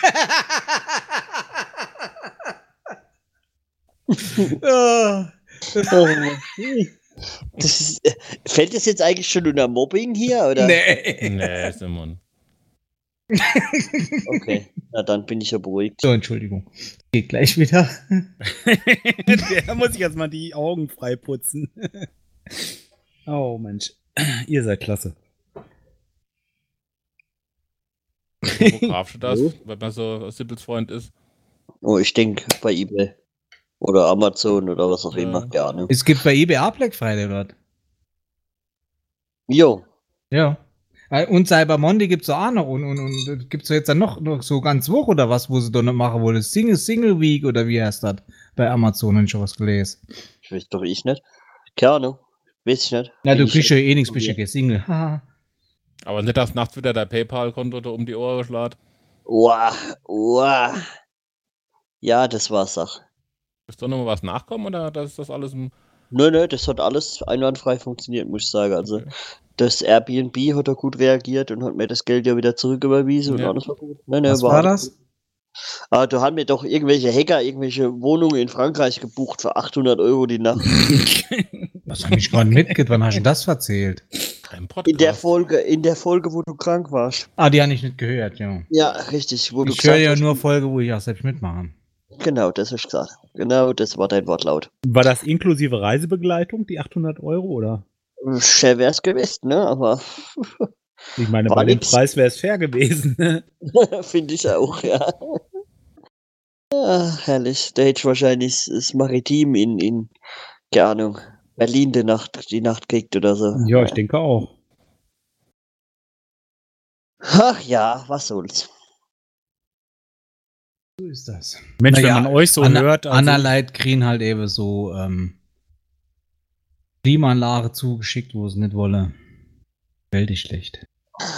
oh. 4.61 5.25
Oh, 5.91 6.07
das 7.53 7.81
ist, 7.81 8.05
äh, 8.05 8.13
fällt 8.47 8.73
das 8.75 8.85
jetzt 8.85 9.01
eigentlich 9.01 9.27
schon 9.27 9.47
unter 9.47 9.67
Mobbing 9.67 10.13
hier, 10.13 10.43
oder? 10.43 10.67
Nee. 10.67 11.29
Nee, 11.29 11.71
Simon. 11.71 12.19
Okay, 13.27 14.67
na 14.91 15.01
dann 15.03 15.25
bin 15.25 15.41
ich 15.41 15.51
ja 15.51 15.57
beruhigt. 15.57 15.99
So, 16.01 16.11
Entschuldigung. 16.11 16.69
Geht 17.11 17.29
gleich 17.29 17.57
wieder. 17.57 17.89
Der 19.65 19.75
muss 19.75 19.89
ich 19.91 19.97
jetzt 19.99 20.15
mal 20.15 20.29
die 20.29 20.53
Augen 20.53 20.89
frei 20.89 21.15
putzen. 21.15 21.71
Oh 23.27 23.57
Mensch, 23.57 23.91
ihr 24.45 24.63
seid 24.63 24.81
klasse. 24.81 25.15
Wo 28.43 28.87
kaufst 28.87 29.15
du 29.15 29.17
das, 29.17 29.39
Jo. 29.39 29.51
wenn 29.65 29.79
man 29.79 29.89
so 29.91 30.29
Sippels 30.29 30.61
Freund 30.61 30.91
ist? 30.91 31.11
Oh, 31.81 31.97
ich 31.97 32.13
denke 32.13 32.45
bei 32.61 32.71
eBay. 32.71 33.15
Oder 33.79 34.05
Amazon 34.09 34.69
oder 34.69 34.91
was 34.91 35.05
auch 35.05 35.15
Ja. 35.17 35.23
immer. 35.23 35.49
Ja, 35.53 35.73
ne? 35.73 35.87
Es 35.89 36.05
gibt 36.05 36.23
bei 36.23 36.35
eBay 36.35 36.57
auch 36.59 36.75
Black 36.75 36.93
Friday 36.93 37.27
dort. 37.27 37.55
Jo, 39.47 39.83
Ja. 40.29 40.63
Äh, 41.09 41.27
Und 41.27 41.47
Cyber 41.47 41.77
Monday 41.77 42.07
gibt's 42.07 42.29
auch 42.29 42.51
noch. 42.51 42.67
Und, 42.67 42.83
und, 42.83 42.97
und 42.99 43.49
gibt's 43.49 43.69
jetzt 43.69 43.89
dann 43.89 43.99
noch, 43.99 44.19
noch 44.21 44.41
so 44.41 44.59
ganz 44.61 44.89
Woche 44.89 45.11
oder 45.11 45.29
was, 45.29 45.49
wo 45.49 45.59
sie 45.59 45.71
da 45.71 45.81
noch 45.81 45.93
machen 45.93 46.21
wollen? 46.21 46.41
Single, 46.41 46.77
Single 46.77 47.19
Week 47.19 47.45
oder 47.45 47.67
wie 47.67 47.81
heißt 47.81 48.03
das? 48.03 48.15
Bei 48.55 48.69
Amazon 48.69 49.23
ich 49.23 49.29
schon 49.31 49.41
was 49.41 49.55
gelesen. 49.55 49.99
ich 50.41 50.51
weiß 50.51 50.67
doch 50.69 50.81
ich 50.83 51.05
nicht. 51.05 51.21
Keine 51.75 51.91
Ahnung. 51.93 52.17
Weiß 52.63 52.85
ich 52.85 52.91
nicht. 52.91 53.11
Na, 53.23 53.31
Bin 53.33 53.39
du 53.39 53.45
ich- 53.45 53.51
kriegst 53.51 53.69
ja 53.69 53.77
eh 53.77 53.93
nichts, 53.95 54.11
bist 54.11 54.25
ja 54.27 54.33
kein 54.33 54.47
Single. 54.47 54.83
Aber 56.05 56.21
nicht, 56.21 56.37
dass 56.37 56.53
nachts 56.55 56.75
wieder 56.77 56.93
dein 56.93 57.09
PayPal-Konto 57.09 57.81
da 57.81 57.89
um 57.91 58.05
die 58.05 58.15
Ohren 58.15 58.43
schlägt. 58.43 58.77
Uah, 59.25 59.71
uah. 60.07 60.73
Ja, 61.99 62.27
das 62.27 62.51
war's 62.51 62.75
Sach. 62.75 63.01
Ist 63.67 63.81
da 63.81 63.87
noch 63.87 63.97
mal 63.97 64.05
was 64.05 64.21
nachkommen 64.21 64.67
oder 64.67 64.91
das 64.91 65.11
ist 65.11 65.19
das 65.19 65.29
alles 65.31 65.53
im. 65.53 65.71
Nö, 66.11 66.29
nö, 66.29 66.47
das 66.47 66.67
hat 66.67 66.79
alles 66.79 67.23
einwandfrei 67.23 67.79
funktioniert, 67.79 68.29
muss 68.29 68.43
ich 68.43 68.51
sagen. 68.51 68.73
Also, 68.75 69.01
das 69.57 69.81
Airbnb 69.81 70.35
hat 70.55 70.67
da 70.67 70.73
gut 70.73 70.99
reagiert 70.99 71.51
und 71.51 71.63
hat 71.63 71.75
mir 71.75 71.87
das 71.87 72.05
Geld 72.05 72.25
ja 72.27 72.35
wieder 72.37 72.55
zurücküberwiesen 72.55 73.33
und 73.35 73.41
Ja. 73.41 73.49
alles 73.49 73.67
war 73.67 73.75
gut. 73.75 73.97
Nö, 74.07 74.21
nö, 74.21 74.29
Was 74.31 74.41
war 74.41 74.61
das? 74.63 74.89
gut. 74.89 74.97
Aber 75.89 76.05
da 76.07 76.19
haben 76.21 76.35
mir 76.35 76.45
doch 76.45 76.65
irgendwelche 76.65 77.11
Hacker 77.13 77.41
irgendwelche 77.41 78.01
Wohnungen 78.01 78.35
in 78.35 78.49
Frankreich 78.49 78.99
gebucht 78.99 79.41
für 79.41 79.55
800 79.55 79.99
Euro 79.99 80.25
die 80.25 80.39
Nacht. 80.39 80.59
Was 81.85 82.03
hab 82.03 82.17
ich 82.17 82.29
gerade 82.31 82.49
mitgekriegt? 82.49 82.89
Wann 82.89 83.03
hast 83.03 83.17
du 83.17 83.21
das 83.21 83.47
erzählt? 83.47 84.03
In 84.11 84.59
der 84.61 84.67
Podcast. 84.67 85.21
Folge, 85.21 85.57
in 85.57 85.81
der 85.81 85.95
Folge, 85.95 86.33
wo 86.33 86.41
du 86.41 86.55
krank 86.55 86.91
warst. 86.91 87.29
Ah, 87.35 87.49
die 87.49 87.61
habe 87.61 87.71
ich 87.73 87.83
nicht 87.83 87.97
gehört, 87.97 88.37
ja. 88.39 88.61
Ja, 88.69 88.89
richtig. 89.11 89.53
Wo 89.53 89.63
du 89.63 89.71
Ich 89.71 89.83
höre 89.83 89.95
ja 89.95 90.15
nur 90.15 90.35
Folge, 90.35 90.69
wo 90.69 90.79
ich 90.81 90.91
auch 90.91 90.99
selbst 90.99 91.23
mitmache. 91.23 91.69
Genau, 92.23 92.51
das 92.51 92.69
du 92.69 92.75
gesagt. 92.75 93.11
Genau, 93.33 93.73
das 93.73 93.97
war 93.97 94.07
dein 94.07 94.27
Wortlaut. 94.27 94.69
War 94.87 95.03
das 95.03 95.23
inklusive 95.23 95.81
Reisebegleitung, 95.81 96.65
die 96.67 96.79
800 96.79 97.19
Euro, 97.21 97.47
oder? 97.47 97.83
Schwer 98.39 98.77
wär's 98.77 99.01
gewesen, 99.01 99.49
ne? 99.49 99.57
Aber 99.67 100.01
Ich 101.17 101.29
meine, 101.29 101.49
bei 101.49 101.65
dem. 101.65 101.79
Preis 101.79 102.15
wäre 102.15 102.27
es 102.27 102.39
fair 102.39 102.57
gewesen. 102.57 103.15
ne? 103.19 103.43
finde 104.03 104.33
ich 104.33 104.49
auch, 104.49 104.81
ja. 104.83 104.99
Ah, 106.73 107.15
herrlich. 107.23 107.73
Da 107.75 107.83
hätte 107.83 107.99
ich 107.99 108.05
wahrscheinlich 108.05 108.65
das 108.65 108.93
Maritim 108.93 109.53
in, 109.55 109.77
in, 109.79 110.09
keine 110.73 110.87
Ahnung, 110.89 111.19
Berlin 111.55 111.91
die 111.91 112.03
Nacht, 112.03 112.49
die 112.51 112.61
Nacht 112.61 112.89
kriegt 112.89 113.15
oder 113.15 113.35
so. 113.35 113.55
ja, 113.67 113.83
ich 113.83 113.91
denke 113.91 114.17
auch. 114.17 114.55
Ach 117.21 117.59
ja, 117.61 118.03
was 118.07 118.27
soll's. 118.27 118.69
So 120.99 121.07
ist 121.07 121.27
das. 121.27 121.57
Mensch, 121.81 121.99
Naja, 122.01 122.15
wenn 122.17 122.23
man 122.23 122.33
euch 122.33 122.51
so 122.51 122.61
Anna, 122.61 122.81
hört. 122.81 123.05
also- 123.05 123.17
Anna 123.17 123.35
Leid 123.37 123.73
kriegen 123.73 124.05
halt 124.05 124.21
eben 124.21 124.47
so 124.47 124.93
ähm, 124.93 125.39
Klimaanlage 127.05 127.71
zugeschickt, 127.71 128.33
wo 128.33 128.47
es 128.47 128.55
nicht 128.55 128.73
wolle. 128.73 129.13
Weltig 130.09 130.41
schlecht. 130.41 130.87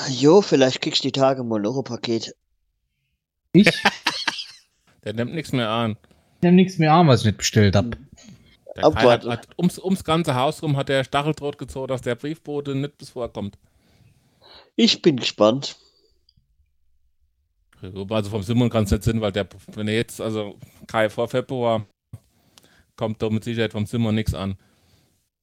Jo, 0.08 0.42
vielleicht 0.42 0.80
kriegst 0.80 1.04
du 1.04 1.10
die 1.10 1.12
Tage 1.12 1.44
mal 1.44 1.60
noch 1.60 1.78
ein 1.78 1.84
Paket. 1.84 2.34
Ich 3.52 3.68
Der 5.04 5.12
nimmt 5.12 5.34
nichts 5.34 5.52
mehr 5.52 5.70
an. 5.70 5.98
nehme 6.42 6.56
nichts 6.56 6.78
mehr 6.78 6.94
an, 6.94 7.10
was 7.10 7.20
ich 7.20 7.26
nicht 7.26 7.40
bestellt 7.40 7.76
habe. 7.76 7.90
Der 7.90 7.98
Kai 8.76 8.82
hat, 8.82 8.98
Abwarten. 8.98 9.30
hat, 9.30 9.60
ums, 9.60 9.78
ums 9.78 10.06
ganze 10.06 10.36
Haus 10.36 10.64
rum 10.64 10.78
hat 10.78 10.88
der 10.88 11.04
Stacheldraht 11.04 11.58
gezogen, 11.58 11.90
dass 11.90 12.02
der 12.02 12.16
Briefbote 12.16 12.74
nicht 12.74 12.98
bis 12.98 13.10
vorkommt. 13.10 13.58
Ich 14.78 15.02
bin 15.02 15.18
gespannt. 15.18 15.76
Also 17.82 18.30
vom 18.30 18.42
Simon 18.42 18.70
kann 18.70 18.86
es 18.86 18.92
nicht 18.92 19.04
sein, 19.04 19.20
weil 19.20 19.34
der, 19.34 19.50
wenn 19.74 19.90
er 19.90 19.96
jetzt, 19.96 20.22
also 20.22 20.58
Kai 20.88 21.10
vor 21.10 21.28
Februar, 21.28 21.86
kommt 22.96 23.22
da 23.22 23.30
mit 23.30 23.44
Sicherheit 23.44 23.74
vom 23.74 23.86
Simon 23.86 24.16
nichts 24.16 24.34
an. 24.34 24.56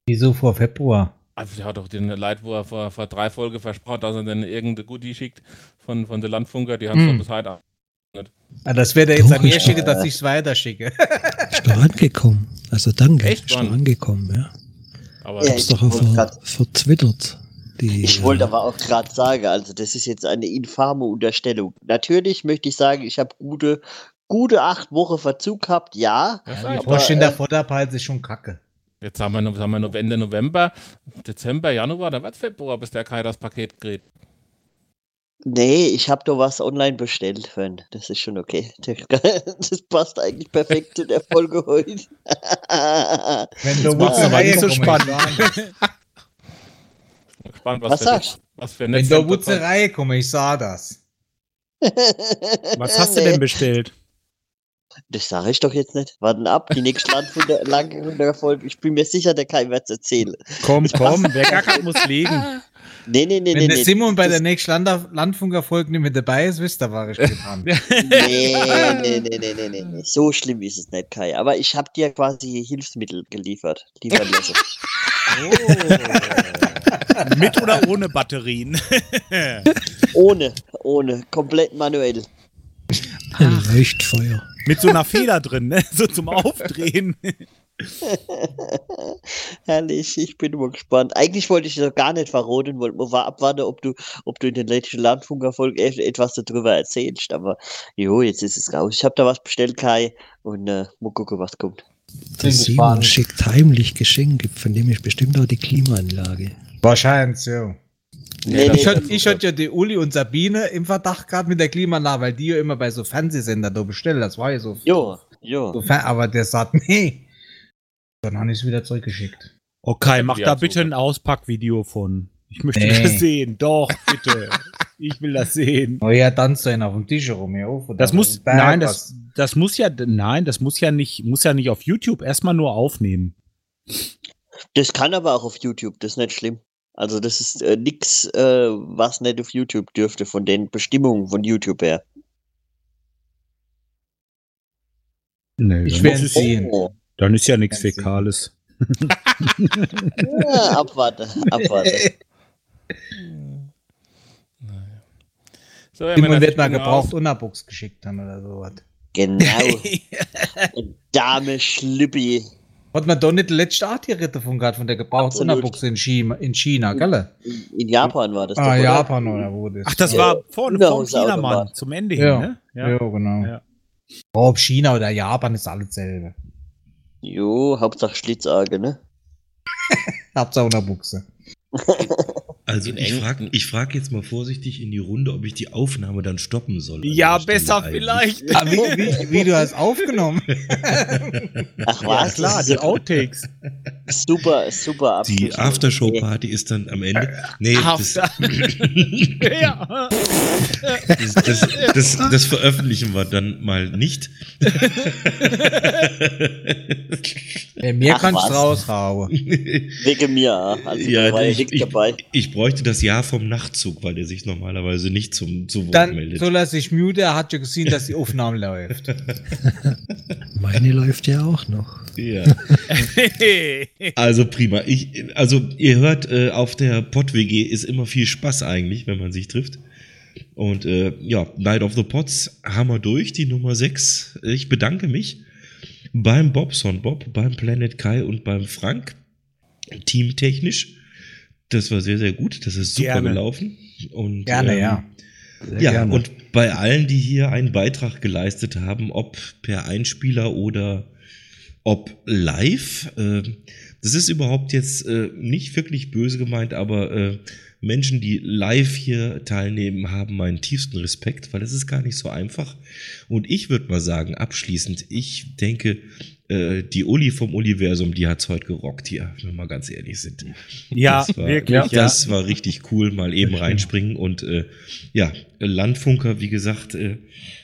Wieso 0.06 0.32
vor 0.34 0.54
Februar? 0.54 1.14
Also 1.34 1.56
der 1.56 1.64
hat 1.64 1.76
doch 1.78 1.88
den 1.88 2.08
Leid, 2.08 2.42
wo 2.42 2.54
er 2.54 2.64
vor, 2.64 2.90
vor 2.90 3.06
drei 3.06 3.30
Folgen 3.30 3.58
versprochen, 3.58 4.00
dass 4.02 4.14
er 4.14 4.22
dann 4.22 4.42
irgendeine 4.44 4.84
Goodie 4.86 5.14
schickt 5.14 5.42
von, 5.78 6.06
von 6.06 6.20
der 6.20 6.30
Landfunker, 6.30 6.76
die 6.78 6.88
haben 6.88 7.00
es 7.00 7.08
Hm. 7.10 7.18
bis 7.18 7.28
heute 7.28 7.50
an. 7.52 7.58
Ah, 8.64 8.72
das 8.72 8.94
wird 8.94 9.08
er 9.08 9.16
jetzt 9.16 9.30
Doch, 9.30 9.36
an 9.36 9.42
mir 9.42 9.58
schicken, 9.58 9.84
dass 9.84 10.04
ich 10.04 10.14
es 10.14 10.22
weiterschicke. 10.22 10.92
Ist 11.50 11.66
doch 11.66 11.76
angekommen. 11.76 12.46
Also 12.70 12.92
danke. 12.92 13.26
Echt, 13.26 13.46
ist 13.46 13.54
doch 13.54 13.60
angekommen, 13.72 14.32
ja. 14.34 14.50
Aber 15.24 15.42
Ja, 15.44 15.50
Hab's 15.50 15.62
ich 15.62 15.68
doch 15.68 15.82
auch 15.82 15.92
ver, 15.92 16.14
grad- 16.14 16.38
verzwittert. 16.46 17.38
Die, 17.80 18.04
Ich 18.04 18.20
äh, 18.20 18.22
wollte 18.22 18.44
aber 18.44 18.62
auch 18.62 18.76
gerade 18.76 19.10
sagen, 19.12 19.46
also 19.46 19.72
das 19.72 19.94
ist 19.96 20.04
jetzt 20.06 20.24
eine 20.24 20.46
infame 20.46 21.04
Unterstellung. 21.04 21.74
Natürlich 21.84 22.44
möchte 22.44 22.68
ich 22.68 22.76
sagen, 22.76 23.02
ich 23.02 23.18
habe 23.18 23.30
gute, 23.38 23.80
gute 24.28 24.62
acht 24.62 24.92
Wochen 24.92 25.18
Verzug 25.18 25.62
gehabt, 25.62 25.96
ja. 25.96 26.40
Ja, 26.46 26.76
Die 26.78 26.84
Post 26.84 27.06
doch. 27.06 27.10
in 27.10 27.16
äh, 27.16 27.20
der 27.20 27.32
Vorderpeils 27.32 27.92
ist 27.94 28.04
schon 28.04 28.22
kacke. 28.22 28.60
Jetzt 29.04 29.20
haben 29.20 29.32
wir, 29.32 29.40
noch- 29.42 29.58
haben 29.58 29.70
wir 29.70 29.78
noch 29.78 29.94
Ende 29.94 30.16
November, 30.16 30.72
Dezember, 31.26 31.70
Januar, 31.70 32.10
dann 32.10 32.22
wird 32.22 32.36
Februar, 32.36 32.78
bis 32.78 32.90
der 32.90 33.04
Kai 33.04 33.22
das 33.22 33.36
Paket 33.36 33.80
kriegt. 33.80 34.04
Nee, 35.46 35.88
ich 35.88 36.08
habe 36.08 36.22
doch 36.24 36.38
was 36.38 36.58
online 36.60 36.96
bestellt, 36.96 37.46
Fan. 37.46 37.82
Das 37.90 38.08
ist 38.08 38.18
schon 38.18 38.38
okay. 38.38 38.72
Das 39.58 39.82
passt 39.90 40.18
eigentlich 40.18 40.50
perfekt 40.50 40.96
zu 40.96 41.06
der 41.06 41.20
Folge 41.32 41.62
heute. 41.66 42.02
Wenn 43.62 43.82
du 43.82 43.98
Wutze 43.98 44.24
aber 44.24 44.42
nicht 44.42 44.58
so 44.58 44.70
spannend. 44.70 45.10
Bin 47.42 47.52
Gespannt, 47.52 47.82
was, 47.82 47.90
Was 47.92 47.98
für 47.98 48.04
sagst 48.06 48.40
was 48.56 48.72
für 48.72 48.84
Wenn 48.84 48.92
Netz 48.92 49.08
der 49.08 49.28
Wutzerei 49.28 49.88
komme, 49.90 50.16
ich 50.16 50.30
sah 50.30 50.56
das. 50.56 51.04
Was 52.78 52.98
hast 52.98 53.16
du 53.16 53.20
denn 53.20 53.38
bestellt? 53.40 53.92
Das 55.08 55.28
sage 55.28 55.50
ich 55.50 55.60
doch 55.60 55.74
jetzt 55.74 55.94
nicht. 55.94 56.16
Warten 56.20 56.46
ab, 56.46 56.70
die 56.74 56.82
nächste 56.82 57.12
Landfunde, 57.12 57.62
lange 57.64 58.34
Folge. 58.34 58.66
Ich 58.66 58.78
bin 58.80 58.94
mir 58.94 59.04
sicher, 59.04 59.34
der 59.34 59.46
Kai 59.46 59.68
wird 59.68 59.84
es 59.84 59.90
erzählen. 59.90 60.34
Komm, 60.62 60.86
komm, 60.96 61.26
wer 61.32 61.50
gar 61.50 61.62
keinen 61.62 61.84
muss 61.84 62.06
legen. 62.06 62.62
Nee, 63.06 63.26
nee, 63.26 63.40
nee, 63.40 63.52
Wenn 63.52 63.60
nee. 63.60 63.68
der 63.68 63.76
nee. 63.76 63.84
Simon 63.84 64.14
bei 64.14 64.28
der 64.28 64.40
nächsten 64.40 64.70
Land 64.70 64.88
Landfunkerfolge 65.12 65.90
nicht 65.90 66.00
mit 66.00 66.16
dabei 66.16 66.46
ist, 66.46 66.58
wisst 66.58 66.82
ihr, 66.82 66.90
war 66.90 67.08
ich 67.10 67.18
dran. 67.18 67.62
Nee, 67.62 67.74
nee, 68.08 68.56
nee, 69.02 69.20
nee, 69.20 69.38
nee, 69.38 69.68
nee, 69.68 69.84
nee. 69.84 70.02
So 70.04 70.32
schlimm 70.32 70.62
ist 70.62 70.78
es 70.78 70.90
nicht, 70.90 71.10
Kai. 71.10 71.36
Aber 71.36 71.56
ich 71.56 71.74
habe 71.74 71.90
dir 71.94 72.12
quasi 72.12 72.64
Hilfsmittel 72.66 73.24
geliefert. 73.28 73.84
Liefern 74.02 74.28
lassen. 74.30 74.54
Mit 77.36 77.60
oder 77.60 77.86
ohne 77.88 78.08
Batterien? 78.08 78.80
ohne, 80.14 80.54
ohne. 80.82 81.22
Komplett 81.30 81.74
manuell. 81.74 82.22
Ein 83.38 83.62
Leuchtfeuer. 83.74 84.42
Mit 84.66 84.80
so 84.80 84.88
einer 84.88 85.04
Feder 85.04 85.40
drin, 85.40 85.68
ne? 85.68 85.82
So 85.92 86.06
zum 86.06 86.28
Aufdrehen. 86.28 87.16
Herrlich, 89.64 90.16
ich 90.18 90.38
bin 90.38 90.52
mal 90.52 90.70
gespannt. 90.70 91.16
Eigentlich 91.16 91.50
wollte 91.50 91.66
ich 91.68 91.74
doch 91.76 91.94
gar 91.94 92.12
nicht 92.12 92.28
verroten, 92.28 92.78
wollte 92.78 92.96
mal 92.96 93.10
wa- 93.10 93.24
abwarten, 93.24 93.60
ob 93.62 93.82
du, 93.82 93.94
ob 94.24 94.38
du 94.38 94.48
in 94.48 94.54
den 94.54 94.66
letzten 94.66 94.98
Landfunkerfolgen 94.98 95.78
e- 95.78 96.02
etwas 96.06 96.34
darüber 96.34 96.74
erzählst. 96.74 97.32
Aber 97.32 97.56
jo, 97.96 98.22
jetzt 98.22 98.42
ist 98.42 98.56
es 98.56 98.72
raus. 98.72 98.94
Ich 98.96 99.04
habe 99.04 99.14
da 99.16 99.24
was 99.26 99.42
bestellt, 99.42 99.76
Kai, 99.76 100.14
und 100.42 100.68
äh, 100.68 100.84
mal 101.00 101.12
gucken, 101.12 101.38
was 101.38 101.56
kommt. 101.58 101.84
Der 102.42 102.52
Simon 102.52 103.02
schickt 103.02 103.44
heimlich 103.46 103.94
Geschenke, 103.94 104.48
von 104.48 104.72
dem 104.72 104.88
ist 104.88 105.02
bestimmt 105.02 105.38
auch 105.38 105.46
die 105.46 105.56
Klimaanlage. 105.56 106.52
Wahrscheinlich, 106.80 107.44
ja. 107.46 107.74
Nee, 108.46 108.66
ich 108.66 108.72
nee, 108.72 108.86
hatte 108.86 109.02
ich 109.08 109.26
hatte 109.26 109.46
ja 109.46 109.52
die 109.52 109.70
Uli 109.70 109.96
und 109.96 110.12
Sabine 110.12 110.66
im 110.66 110.84
Verdacht 110.84 111.28
gehabt 111.28 111.48
mit 111.48 111.60
der 111.60 111.68
Klimaanlage, 111.68 112.22
weil 112.22 112.32
die 112.32 112.46
ja 112.48 112.58
immer 112.58 112.76
bei 112.76 112.90
so 112.90 113.04
Fernsehsendern 113.04 113.72
da 113.72 113.82
bestellen. 113.82 114.20
Das 114.20 114.36
war 114.36 114.52
ja 114.52 114.58
so. 114.58 114.76
Jo, 114.84 115.18
jo. 115.40 115.72
so 115.72 115.82
aber 115.88 116.28
der 116.28 116.44
sagt, 116.44 116.74
nee. 116.88 117.26
Dann 118.22 118.38
habe 118.38 118.52
ich 118.52 118.58
es 118.58 118.66
wieder 118.66 118.84
zurückgeschickt. 118.84 119.58
Okay, 119.82 120.22
mach 120.22 120.38
da 120.38 120.54
bitte 120.54 120.80
ein 120.80 120.92
Auspackvideo 120.92 121.84
von. 121.84 122.30
Ich 122.48 122.64
möchte 122.64 122.80
Nee. 122.80 123.02
das 123.02 123.18
sehen. 123.18 123.58
Doch, 123.58 123.90
bitte. 124.10 124.48
ich 124.98 125.20
will 125.20 125.32
das 125.32 125.54
sehen. 125.54 125.98
Oh 126.02 126.10
ja, 126.10 126.30
tanzt 126.30 126.66
einer 126.66 126.86
auf 126.86 126.94
dem 126.94 127.06
Tisch 127.06 127.30
rum, 127.30 127.56
ja. 127.56 127.66
auf, 127.66 127.88
Das 127.96 128.12
muss, 128.12 128.42
da 128.42 128.54
nein, 128.54 128.80
das, 128.80 129.14
das 129.34 129.56
muss 129.56 129.76
ja, 129.76 129.90
nein, 129.90 130.44
das 130.44 130.60
muss 130.60 130.80
ja 130.80 130.90
nicht, 130.90 131.24
muss 131.24 131.42
ja 131.42 131.52
nicht 131.52 131.68
auf 131.70 131.82
YouTube 131.82 132.22
erstmal 132.22 132.54
nur 132.54 132.72
aufnehmen. 132.72 133.34
Das 134.74 134.92
kann 134.92 135.14
aber 135.14 135.34
auch 135.34 135.44
auf 135.44 135.58
YouTube, 135.58 135.98
das 136.00 136.12
ist 136.12 136.16
nicht 136.16 136.32
schlimm. 136.32 136.60
Also 136.94 137.18
das 137.18 137.40
ist 137.40 137.60
äh, 137.62 137.76
nix, 137.76 138.24
äh, 138.34 138.68
was 138.70 139.20
nicht 139.20 139.40
auf 139.40 139.50
YouTube 139.50 139.92
dürfte 139.94 140.24
von 140.24 140.44
den 140.44 140.70
Bestimmungen 140.70 141.28
von 141.28 141.42
YouTube 141.42 141.82
her. 141.82 142.04
Nee, 145.56 145.84
Ich 145.84 145.96
dann, 145.96 146.04
werde 146.04 146.24
ist, 146.24 146.34
sehen. 146.34 146.68
Oh. 146.70 146.90
dann 147.16 147.34
ist 147.34 147.46
ja 147.46 147.56
nichts. 147.56 147.78
Fäkales. 147.78 148.56
Ja, 150.18 150.78
abwarte, 150.78 151.28
abwarte. 151.50 152.14
So, 155.92 156.06
ja, 156.06 156.16
Simon 156.16 156.40
wird 156.40 156.56
mal 156.56 156.68
gebraucht 156.68 157.06
raus. 157.06 157.14
Unterbuchs 157.14 157.66
geschickt 157.66 158.04
haben 158.06 158.20
oder 158.20 158.42
sowas. 158.42 158.72
Genau. 159.12 159.46
Dame 161.12 161.60
Schlüppi. 161.60 162.44
Hat 162.94 163.06
man 163.08 163.18
doch 163.18 163.32
nicht 163.32 163.50
die 163.50 163.54
letzte 163.54 163.88
Art 163.88 164.06
hier 164.06 164.16
von 164.40 164.56
gehabt, 164.58 164.76
von 164.76 164.86
der 164.86 164.94
gebrauchten 164.94 165.26
Absolut. 165.26 165.56
Unterbuchse 165.56 165.88
in 165.88 165.96
China, 165.96 166.34
in 166.36 166.54
China, 166.54 166.92
gell? 166.94 167.28
In, 167.42 167.80
in 167.80 167.88
Japan 167.88 168.32
war 168.34 168.46
das 168.46 168.56
Ah, 168.56 168.76
doch? 168.76 168.82
Japan 168.84 169.26
oder 169.26 169.52
wo 169.52 169.68
das? 169.68 169.82
Ach, 169.86 169.94
das 169.96 170.12
Ja. 170.12 170.18
war 170.18 170.36
vorne 170.50 170.76
vom 170.78 170.86
Überhausautomat. 170.86 171.34
Chinamann 171.34 171.74
zum 171.74 171.90
Ende 171.92 172.14
hin, 172.14 172.24
Ja. 172.24 172.38
ne? 172.38 172.58
Ja, 172.74 172.98
genau. 172.98 173.44
Ja. 173.46 173.62
Ob 174.32 174.58
China 174.58 174.94
oder 174.94 175.10
Japan 175.10 175.54
ist 175.56 175.66
alles 175.66 175.88
dasselbe. 175.88 176.34
Jo, 177.20 177.76
Hauptsache 177.80 178.14
Schlitzarge, 178.14 178.78
ne? 178.78 179.00
Hauptsache 180.38 180.64
Unterbuchse. 180.66 181.24
Also 182.74 182.90
In 182.90 182.96
ich 182.98 183.14
frage 183.14 183.48
ich 183.52 183.66
frag 183.66 183.94
jetzt 183.94 184.10
mal 184.10 184.24
vorsichtig 184.24 184.82
in 184.82 184.90
die 184.90 184.98
Runde, 184.98 185.32
ob 185.32 185.44
ich 185.44 185.54
die 185.54 185.72
Aufnahme 185.72 186.22
dann 186.22 186.38
stoppen 186.38 186.80
soll. 186.80 187.02
an 187.02 187.12
Ja, 187.12 187.38
besser 187.38 187.84
eigentlich. 187.84 188.00
vielleicht. 188.02 188.42
Ah, 188.54 188.64
wie, 188.66 188.76
wie, 188.78 189.30
wie 189.30 189.44
du 189.44 189.56
hast 189.56 189.74
aufgenommen. 189.74 190.42
Ach 191.86 192.02
Ja, 192.02 192.08
was? 192.08 192.34
klar, 192.34 192.56
das 192.58 192.66
die 192.66 192.72
ist 192.72 192.78
Outtakes. 192.80 193.42
super, 194.08 194.68
super 194.72 195.22
Die. 195.28 195.52
Aftershow-Party 195.54 196.48
ist 196.48 196.72
dann 196.72 196.88
am 196.88 197.04
Ende. 197.04 197.32
Nee, 197.60 197.74
das, 197.74 198.18
After. 198.18 198.30
ja. 199.60 200.08
Das, 201.08 201.34
das, 201.34 201.68
das, 201.94 202.18
das 202.30 202.44
veröffentlichen 202.44 203.14
wir 203.14 203.24
dann 203.24 203.62
mal 203.64 203.90
nicht. 203.90 204.30
Äh, 207.76 207.92
mir 207.92 208.14
Ach, 208.16 208.20
kannst 208.20 208.48
du 208.48 208.52
raushauen. 208.52 209.30
Wegen 209.30 210.34
mir, 210.34 210.52
also 210.84 211.10
ja, 211.10 211.28
ja 211.28 211.42
ich, 211.42 211.72
ich, 211.72 211.80
dabei. 211.80 212.14
ich 212.32 212.52
bräuchte 212.52 212.82
das 212.82 213.02
Jahr 213.02 213.22
vom 213.22 213.48
Nachtzug, 213.48 214.02
weil 214.02 214.14
der 214.14 214.24
sich 214.26 214.46
normalerweise 214.46 215.10
nicht 215.10 215.34
zum, 215.34 215.68
zu 215.68 215.86
Wort 215.86 215.94
Dann 215.94 216.14
meldet. 216.14 216.38
soll 216.38 216.54
er 216.56 216.66
sich 216.66 216.92
mute, 216.92 217.22
er 217.22 217.34
hat 217.34 217.52
ja 217.52 217.58
gesehen, 217.58 217.90
dass 217.90 218.06
die 218.06 218.14
Aufnahme 218.14 218.58
läuft. 218.58 219.14
Meine 220.60 220.92
läuft 220.92 221.26
ja 221.26 221.44
auch 221.44 221.68
noch. 221.68 222.00
Ja. 222.16 222.44
Also 224.16 224.46
prima. 224.46 224.82
Ich, 224.86 225.24
also 225.34 225.60
ihr 225.78 225.96
hört, 225.96 226.30
äh, 226.30 226.50
auf 226.50 226.76
der 226.76 227.02
Pott-WG 227.02 227.62
ist 227.62 227.84
immer 227.84 228.06
viel 228.06 228.26
Spaß 228.26 228.62
eigentlich, 228.62 229.06
wenn 229.06 229.18
man 229.18 229.32
sich 229.32 229.48
trifft. 229.48 229.78
Und 230.54 230.84
äh, 230.84 231.12
ja, 231.20 231.52
Night 231.58 231.82
of 231.82 231.94
the 231.94 232.04
Pots 232.04 232.60
haben 232.64 232.88
wir 232.88 232.98
durch, 232.98 233.32
die 233.32 233.46
Nummer 233.46 233.74
6. 233.74 234.40
Ich 234.44 234.68
bedanke 234.68 235.08
mich 235.08 235.42
beim 236.12 236.52
Bobson 236.52 237.02
Bob, 237.02 237.32
beim 237.32 237.56
Planet 237.56 237.98
Kai 237.98 238.24
und 238.24 238.44
beim 238.44 238.64
Frank. 238.64 239.16
Teamtechnisch. 240.06 240.94
Das 241.68 241.90
war 241.90 242.00
sehr, 242.00 242.18
sehr 242.18 242.32
gut. 242.32 242.66
Das 242.66 242.76
ist 242.76 242.94
super 242.94 243.14
Gerne. 243.14 243.30
gelaufen. 243.30 243.76
Und, 244.12 244.44
Gerne, 244.44 244.72
ähm, 244.74 244.78
ja. 244.78 245.04
Sehr 245.66 245.80
ja, 245.80 245.90
gerne. 245.92 246.12
und 246.12 246.52
bei 246.52 246.72
allen, 246.72 247.06
die 247.06 247.18
hier 247.18 247.50
einen 247.50 247.72
Beitrag 247.72 248.20
geleistet 248.20 248.76
haben, 248.76 249.10
ob 249.10 249.38
per 249.62 249.86
Einspieler 249.86 250.52
oder 250.52 251.10
ob 251.84 252.16
live, 252.26 253.12
äh, 253.16 253.42
das 254.02 254.14
ist 254.14 254.28
überhaupt 254.28 254.72
jetzt 254.72 255.06
äh, 255.06 255.30
nicht 255.34 255.74
wirklich 255.76 256.10
böse 256.10 256.38
gemeint, 256.38 256.74
aber 256.74 257.10
äh, 257.10 257.38
Menschen, 257.84 258.20
die 258.20 258.40
live 258.42 258.94
hier 258.94 259.44
teilnehmen, 259.44 260.10
haben 260.10 260.36
meinen 260.36 260.60
tiefsten 260.60 260.98
Respekt, 260.98 261.52
weil 261.52 261.62
es 261.62 261.72
ist 261.72 261.86
gar 261.86 262.02
nicht 262.02 262.16
so 262.16 262.28
einfach. 262.28 262.76
Und 263.28 263.50
ich 263.50 263.70
würde 263.70 263.88
mal 263.88 264.00
sagen, 264.00 264.34
abschließend, 264.34 265.06
ich 265.10 265.56
denke, 265.56 265.98
äh, 266.48 266.82
die 266.82 267.04
Uli 267.04 267.30
vom 267.30 267.54
Universum, 267.54 268.14
die 268.14 268.26
hat's 268.26 268.48
heute 268.48 268.66
gerockt 268.66 269.08
hier, 269.08 269.32
wenn 269.36 269.46
wir 269.46 269.52
mal 269.52 269.68
ganz 269.68 269.90
ehrlich 269.90 270.20
sind. 270.20 270.44
Ja, 270.90 271.24
das 271.26 271.36
war, 271.36 271.46
wirklich, 271.46 271.74
ja. 271.74 271.86
Das 271.88 272.28
war 272.28 272.46
richtig 272.46 272.92
cool, 272.92 273.12
mal 273.12 273.32
eben 273.32 273.54
reinspringen. 273.54 274.16
Und 274.16 274.42
äh, 274.42 274.64
ja, 275.12 275.32
Landfunker, 275.58 276.40
wie 276.40 276.48
gesagt, 276.48 276.94
äh, 276.94 277.16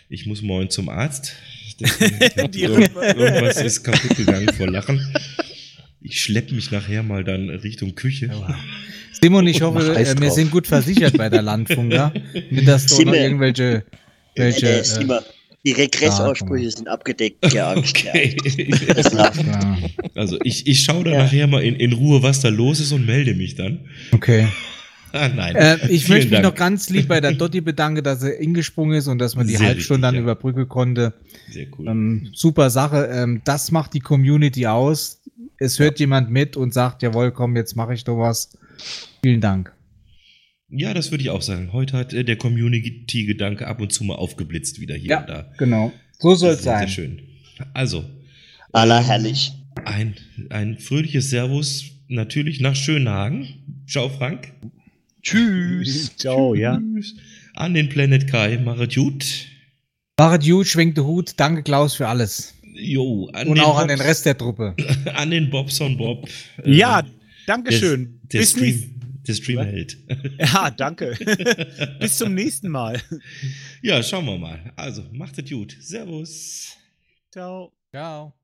ich 0.08 0.26
muss 0.26 0.42
morgen 0.42 0.70
zum 0.70 0.88
Arzt. 0.88 1.34
Irgendwas 1.80 3.62
ist 3.62 3.82
kaputt 3.84 4.16
gegangen 4.16 4.48
vor 4.54 4.70
Lachen. 4.70 5.00
Ich 6.02 6.20
schlepp 6.20 6.50
mich 6.52 6.70
nachher 6.70 7.02
mal 7.02 7.24
dann 7.24 7.50
Richtung 7.50 7.94
Küche. 7.94 8.30
Simon, 9.22 9.46
ich 9.46 9.60
hoffe, 9.62 9.94
äh, 9.94 10.20
wir 10.20 10.30
sind 10.30 10.50
gut 10.50 10.66
versichert 10.66 11.16
bei 11.18 11.28
der 11.28 11.42
Landfunker. 11.42 12.12
Nicht, 12.50 12.66
dass 12.68 12.86
du 12.86 13.02
noch 13.02 13.12
irgendwelche 13.14 13.84
welche, 14.36 14.66
äh, 14.68 14.78
äh, 14.80 14.84
Simon, 14.84 15.18
die 15.64 15.72
Regressansprüche 15.72 16.70
sind 16.70 16.88
abgedeckt. 16.88 17.52
Ja. 17.52 17.74
Okay. 17.76 18.36
Ja, 19.14 19.30
Also 20.14 20.38
ich, 20.42 20.66
ich 20.66 20.82
schaue 20.82 21.04
da 21.04 21.10
Ja. 21.12 21.22
nachher 21.24 21.46
mal 21.46 21.62
in, 21.62 21.74
in 21.76 21.92
Ruhe, 21.92 22.22
was 22.22 22.40
da 22.40 22.48
los 22.48 22.80
ist 22.80 22.92
und 22.92 23.06
melde 23.06 23.34
mich 23.34 23.56
dann. 23.56 23.80
okay. 24.12 24.46
Ah, 25.12 25.26
nein. 25.28 25.56
Äh, 25.56 25.74
ich 25.88 26.04
Vielen 26.04 26.18
möchte 26.18 26.30
mich 26.30 26.40
Dank. 26.40 26.44
noch 26.44 26.54
ganz 26.54 26.88
lieb 26.88 27.08
bei 27.08 27.20
der 27.20 27.32
Dotti 27.32 27.60
bedanken, 27.60 28.04
dass 28.04 28.20
sie 28.20 28.30
ingesprungen 28.30 28.96
ist 28.96 29.08
und 29.08 29.18
dass 29.18 29.34
man 29.34 29.48
die 29.48 29.56
Sehr 29.56 29.66
Halbstunde 29.66 30.02
dann 30.02 30.14
richtig, 30.14 30.24
ja. 30.24 30.32
überbrücken 30.32 30.68
konnte. 30.68 31.14
Sehr 31.50 31.66
cool. 31.76 31.88
Ähm, 31.88 32.28
super 32.32 32.70
Sache. 32.70 33.10
Ähm, 33.12 33.40
das 33.44 33.72
macht 33.72 33.92
die 33.94 33.98
Community 33.98 34.68
aus. 34.68 35.20
Es 35.58 35.80
hört 35.80 35.98
jemand 35.98 36.30
mit 36.30 36.56
und 36.56 36.72
sagt, 36.72 37.02
jawohl, 37.02 37.32
komm, 37.32 37.56
jetzt 37.56 37.74
mache 37.74 37.92
ich 37.92 38.04
doch 38.04 38.18
was. 38.20 38.50
Vielen 39.22 39.40
Dank. 39.40 39.72
Ja, 40.68 40.94
das 40.94 41.10
würde 41.10 41.22
ich 41.22 41.30
auch 41.30 41.42
sagen. 41.42 41.72
Heute 41.72 41.96
hat 41.96 42.12
äh, 42.12 42.24
der 42.24 42.36
Community-Gedanke 42.36 43.66
ab 43.66 43.80
und 43.80 43.92
zu 43.92 44.04
mal 44.04 44.14
aufgeblitzt 44.14 44.80
wieder 44.80 44.94
hier 44.94 45.10
Ja. 45.10 45.20
und 45.20 45.28
da. 45.28 45.52
Genau. 45.58 45.92
So 46.18 46.34
soll 46.34 46.52
es 46.54 46.62
sein. 46.62 46.80
Sehr 46.86 46.88
schön. 46.88 47.22
Also, 47.74 48.04
Allerherrlich. 48.72 49.52
ein, 49.84 50.14
ein 50.50 50.78
fröhliches 50.78 51.30
Servus, 51.30 51.84
natürlich 52.08 52.60
nach 52.60 52.76
Schönhagen. 52.76 53.82
Ciao, 53.88 54.08
Frank. 54.08 54.52
Tschüss. 55.22 56.14
Ciao, 56.16 56.54
ja. 56.54 56.78
Tschüss. 56.78 57.16
An 57.54 57.74
den 57.74 57.88
Planet 57.88 58.26
Kai, 58.28 58.58
machet 58.58 58.94
gut. 58.94 59.46
Machet 60.18 60.44
gut, 60.44 60.66
schwenkt 60.66 60.98
den 60.98 61.04
Hut. 61.04 61.32
Danke, 61.36 61.62
Klaus, 61.62 61.94
für 61.94 62.06
alles. 62.08 62.54
Jo, 62.62 63.28
an 63.32 63.48
Und 63.48 63.56
den 63.56 63.64
auch 63.64 63.78
an 63.78 63.88
den 63.88 63.98
Bobs- 63.98 64.08
Rest 64.08 64.26
der 64.26 64.38
Truppe. 64.38 64.74
An 65.14 65.30
den 65.30 65.50
Bobson 65.50 65.96
Bob. 65.98 66.28
Äh, 66.64 66.72
Ja, 66.72 67.02
Dankeschön. 67.54 68.20
der, 68.32 68.38
Bis 68.40 68.56
nächst- 68.56 68.78
Stream, 68.84 69.00
der 69.26 69.34
Stream 69.34 69.58
hält. 69.60 69.96
Ja, 70.38 70.70
danke. 70.70 71.16
Bis 72.00 72.16
zum 72.16 72.34
nächsten 72.34 72.68
Mal. 72.68 73.00
Ja, 73.82 74.02
schauen 74.02 74.24
wir 74.26 74.38
mal. 74.38 74.72
Also, 74.76 75.02
macht 75.12 75.36
es 75.38 75.50
gut. 75.50 75.76
Servus. 75.80 76.76
Ciao. 77.32 77.72
Ciao. 77.90 78.39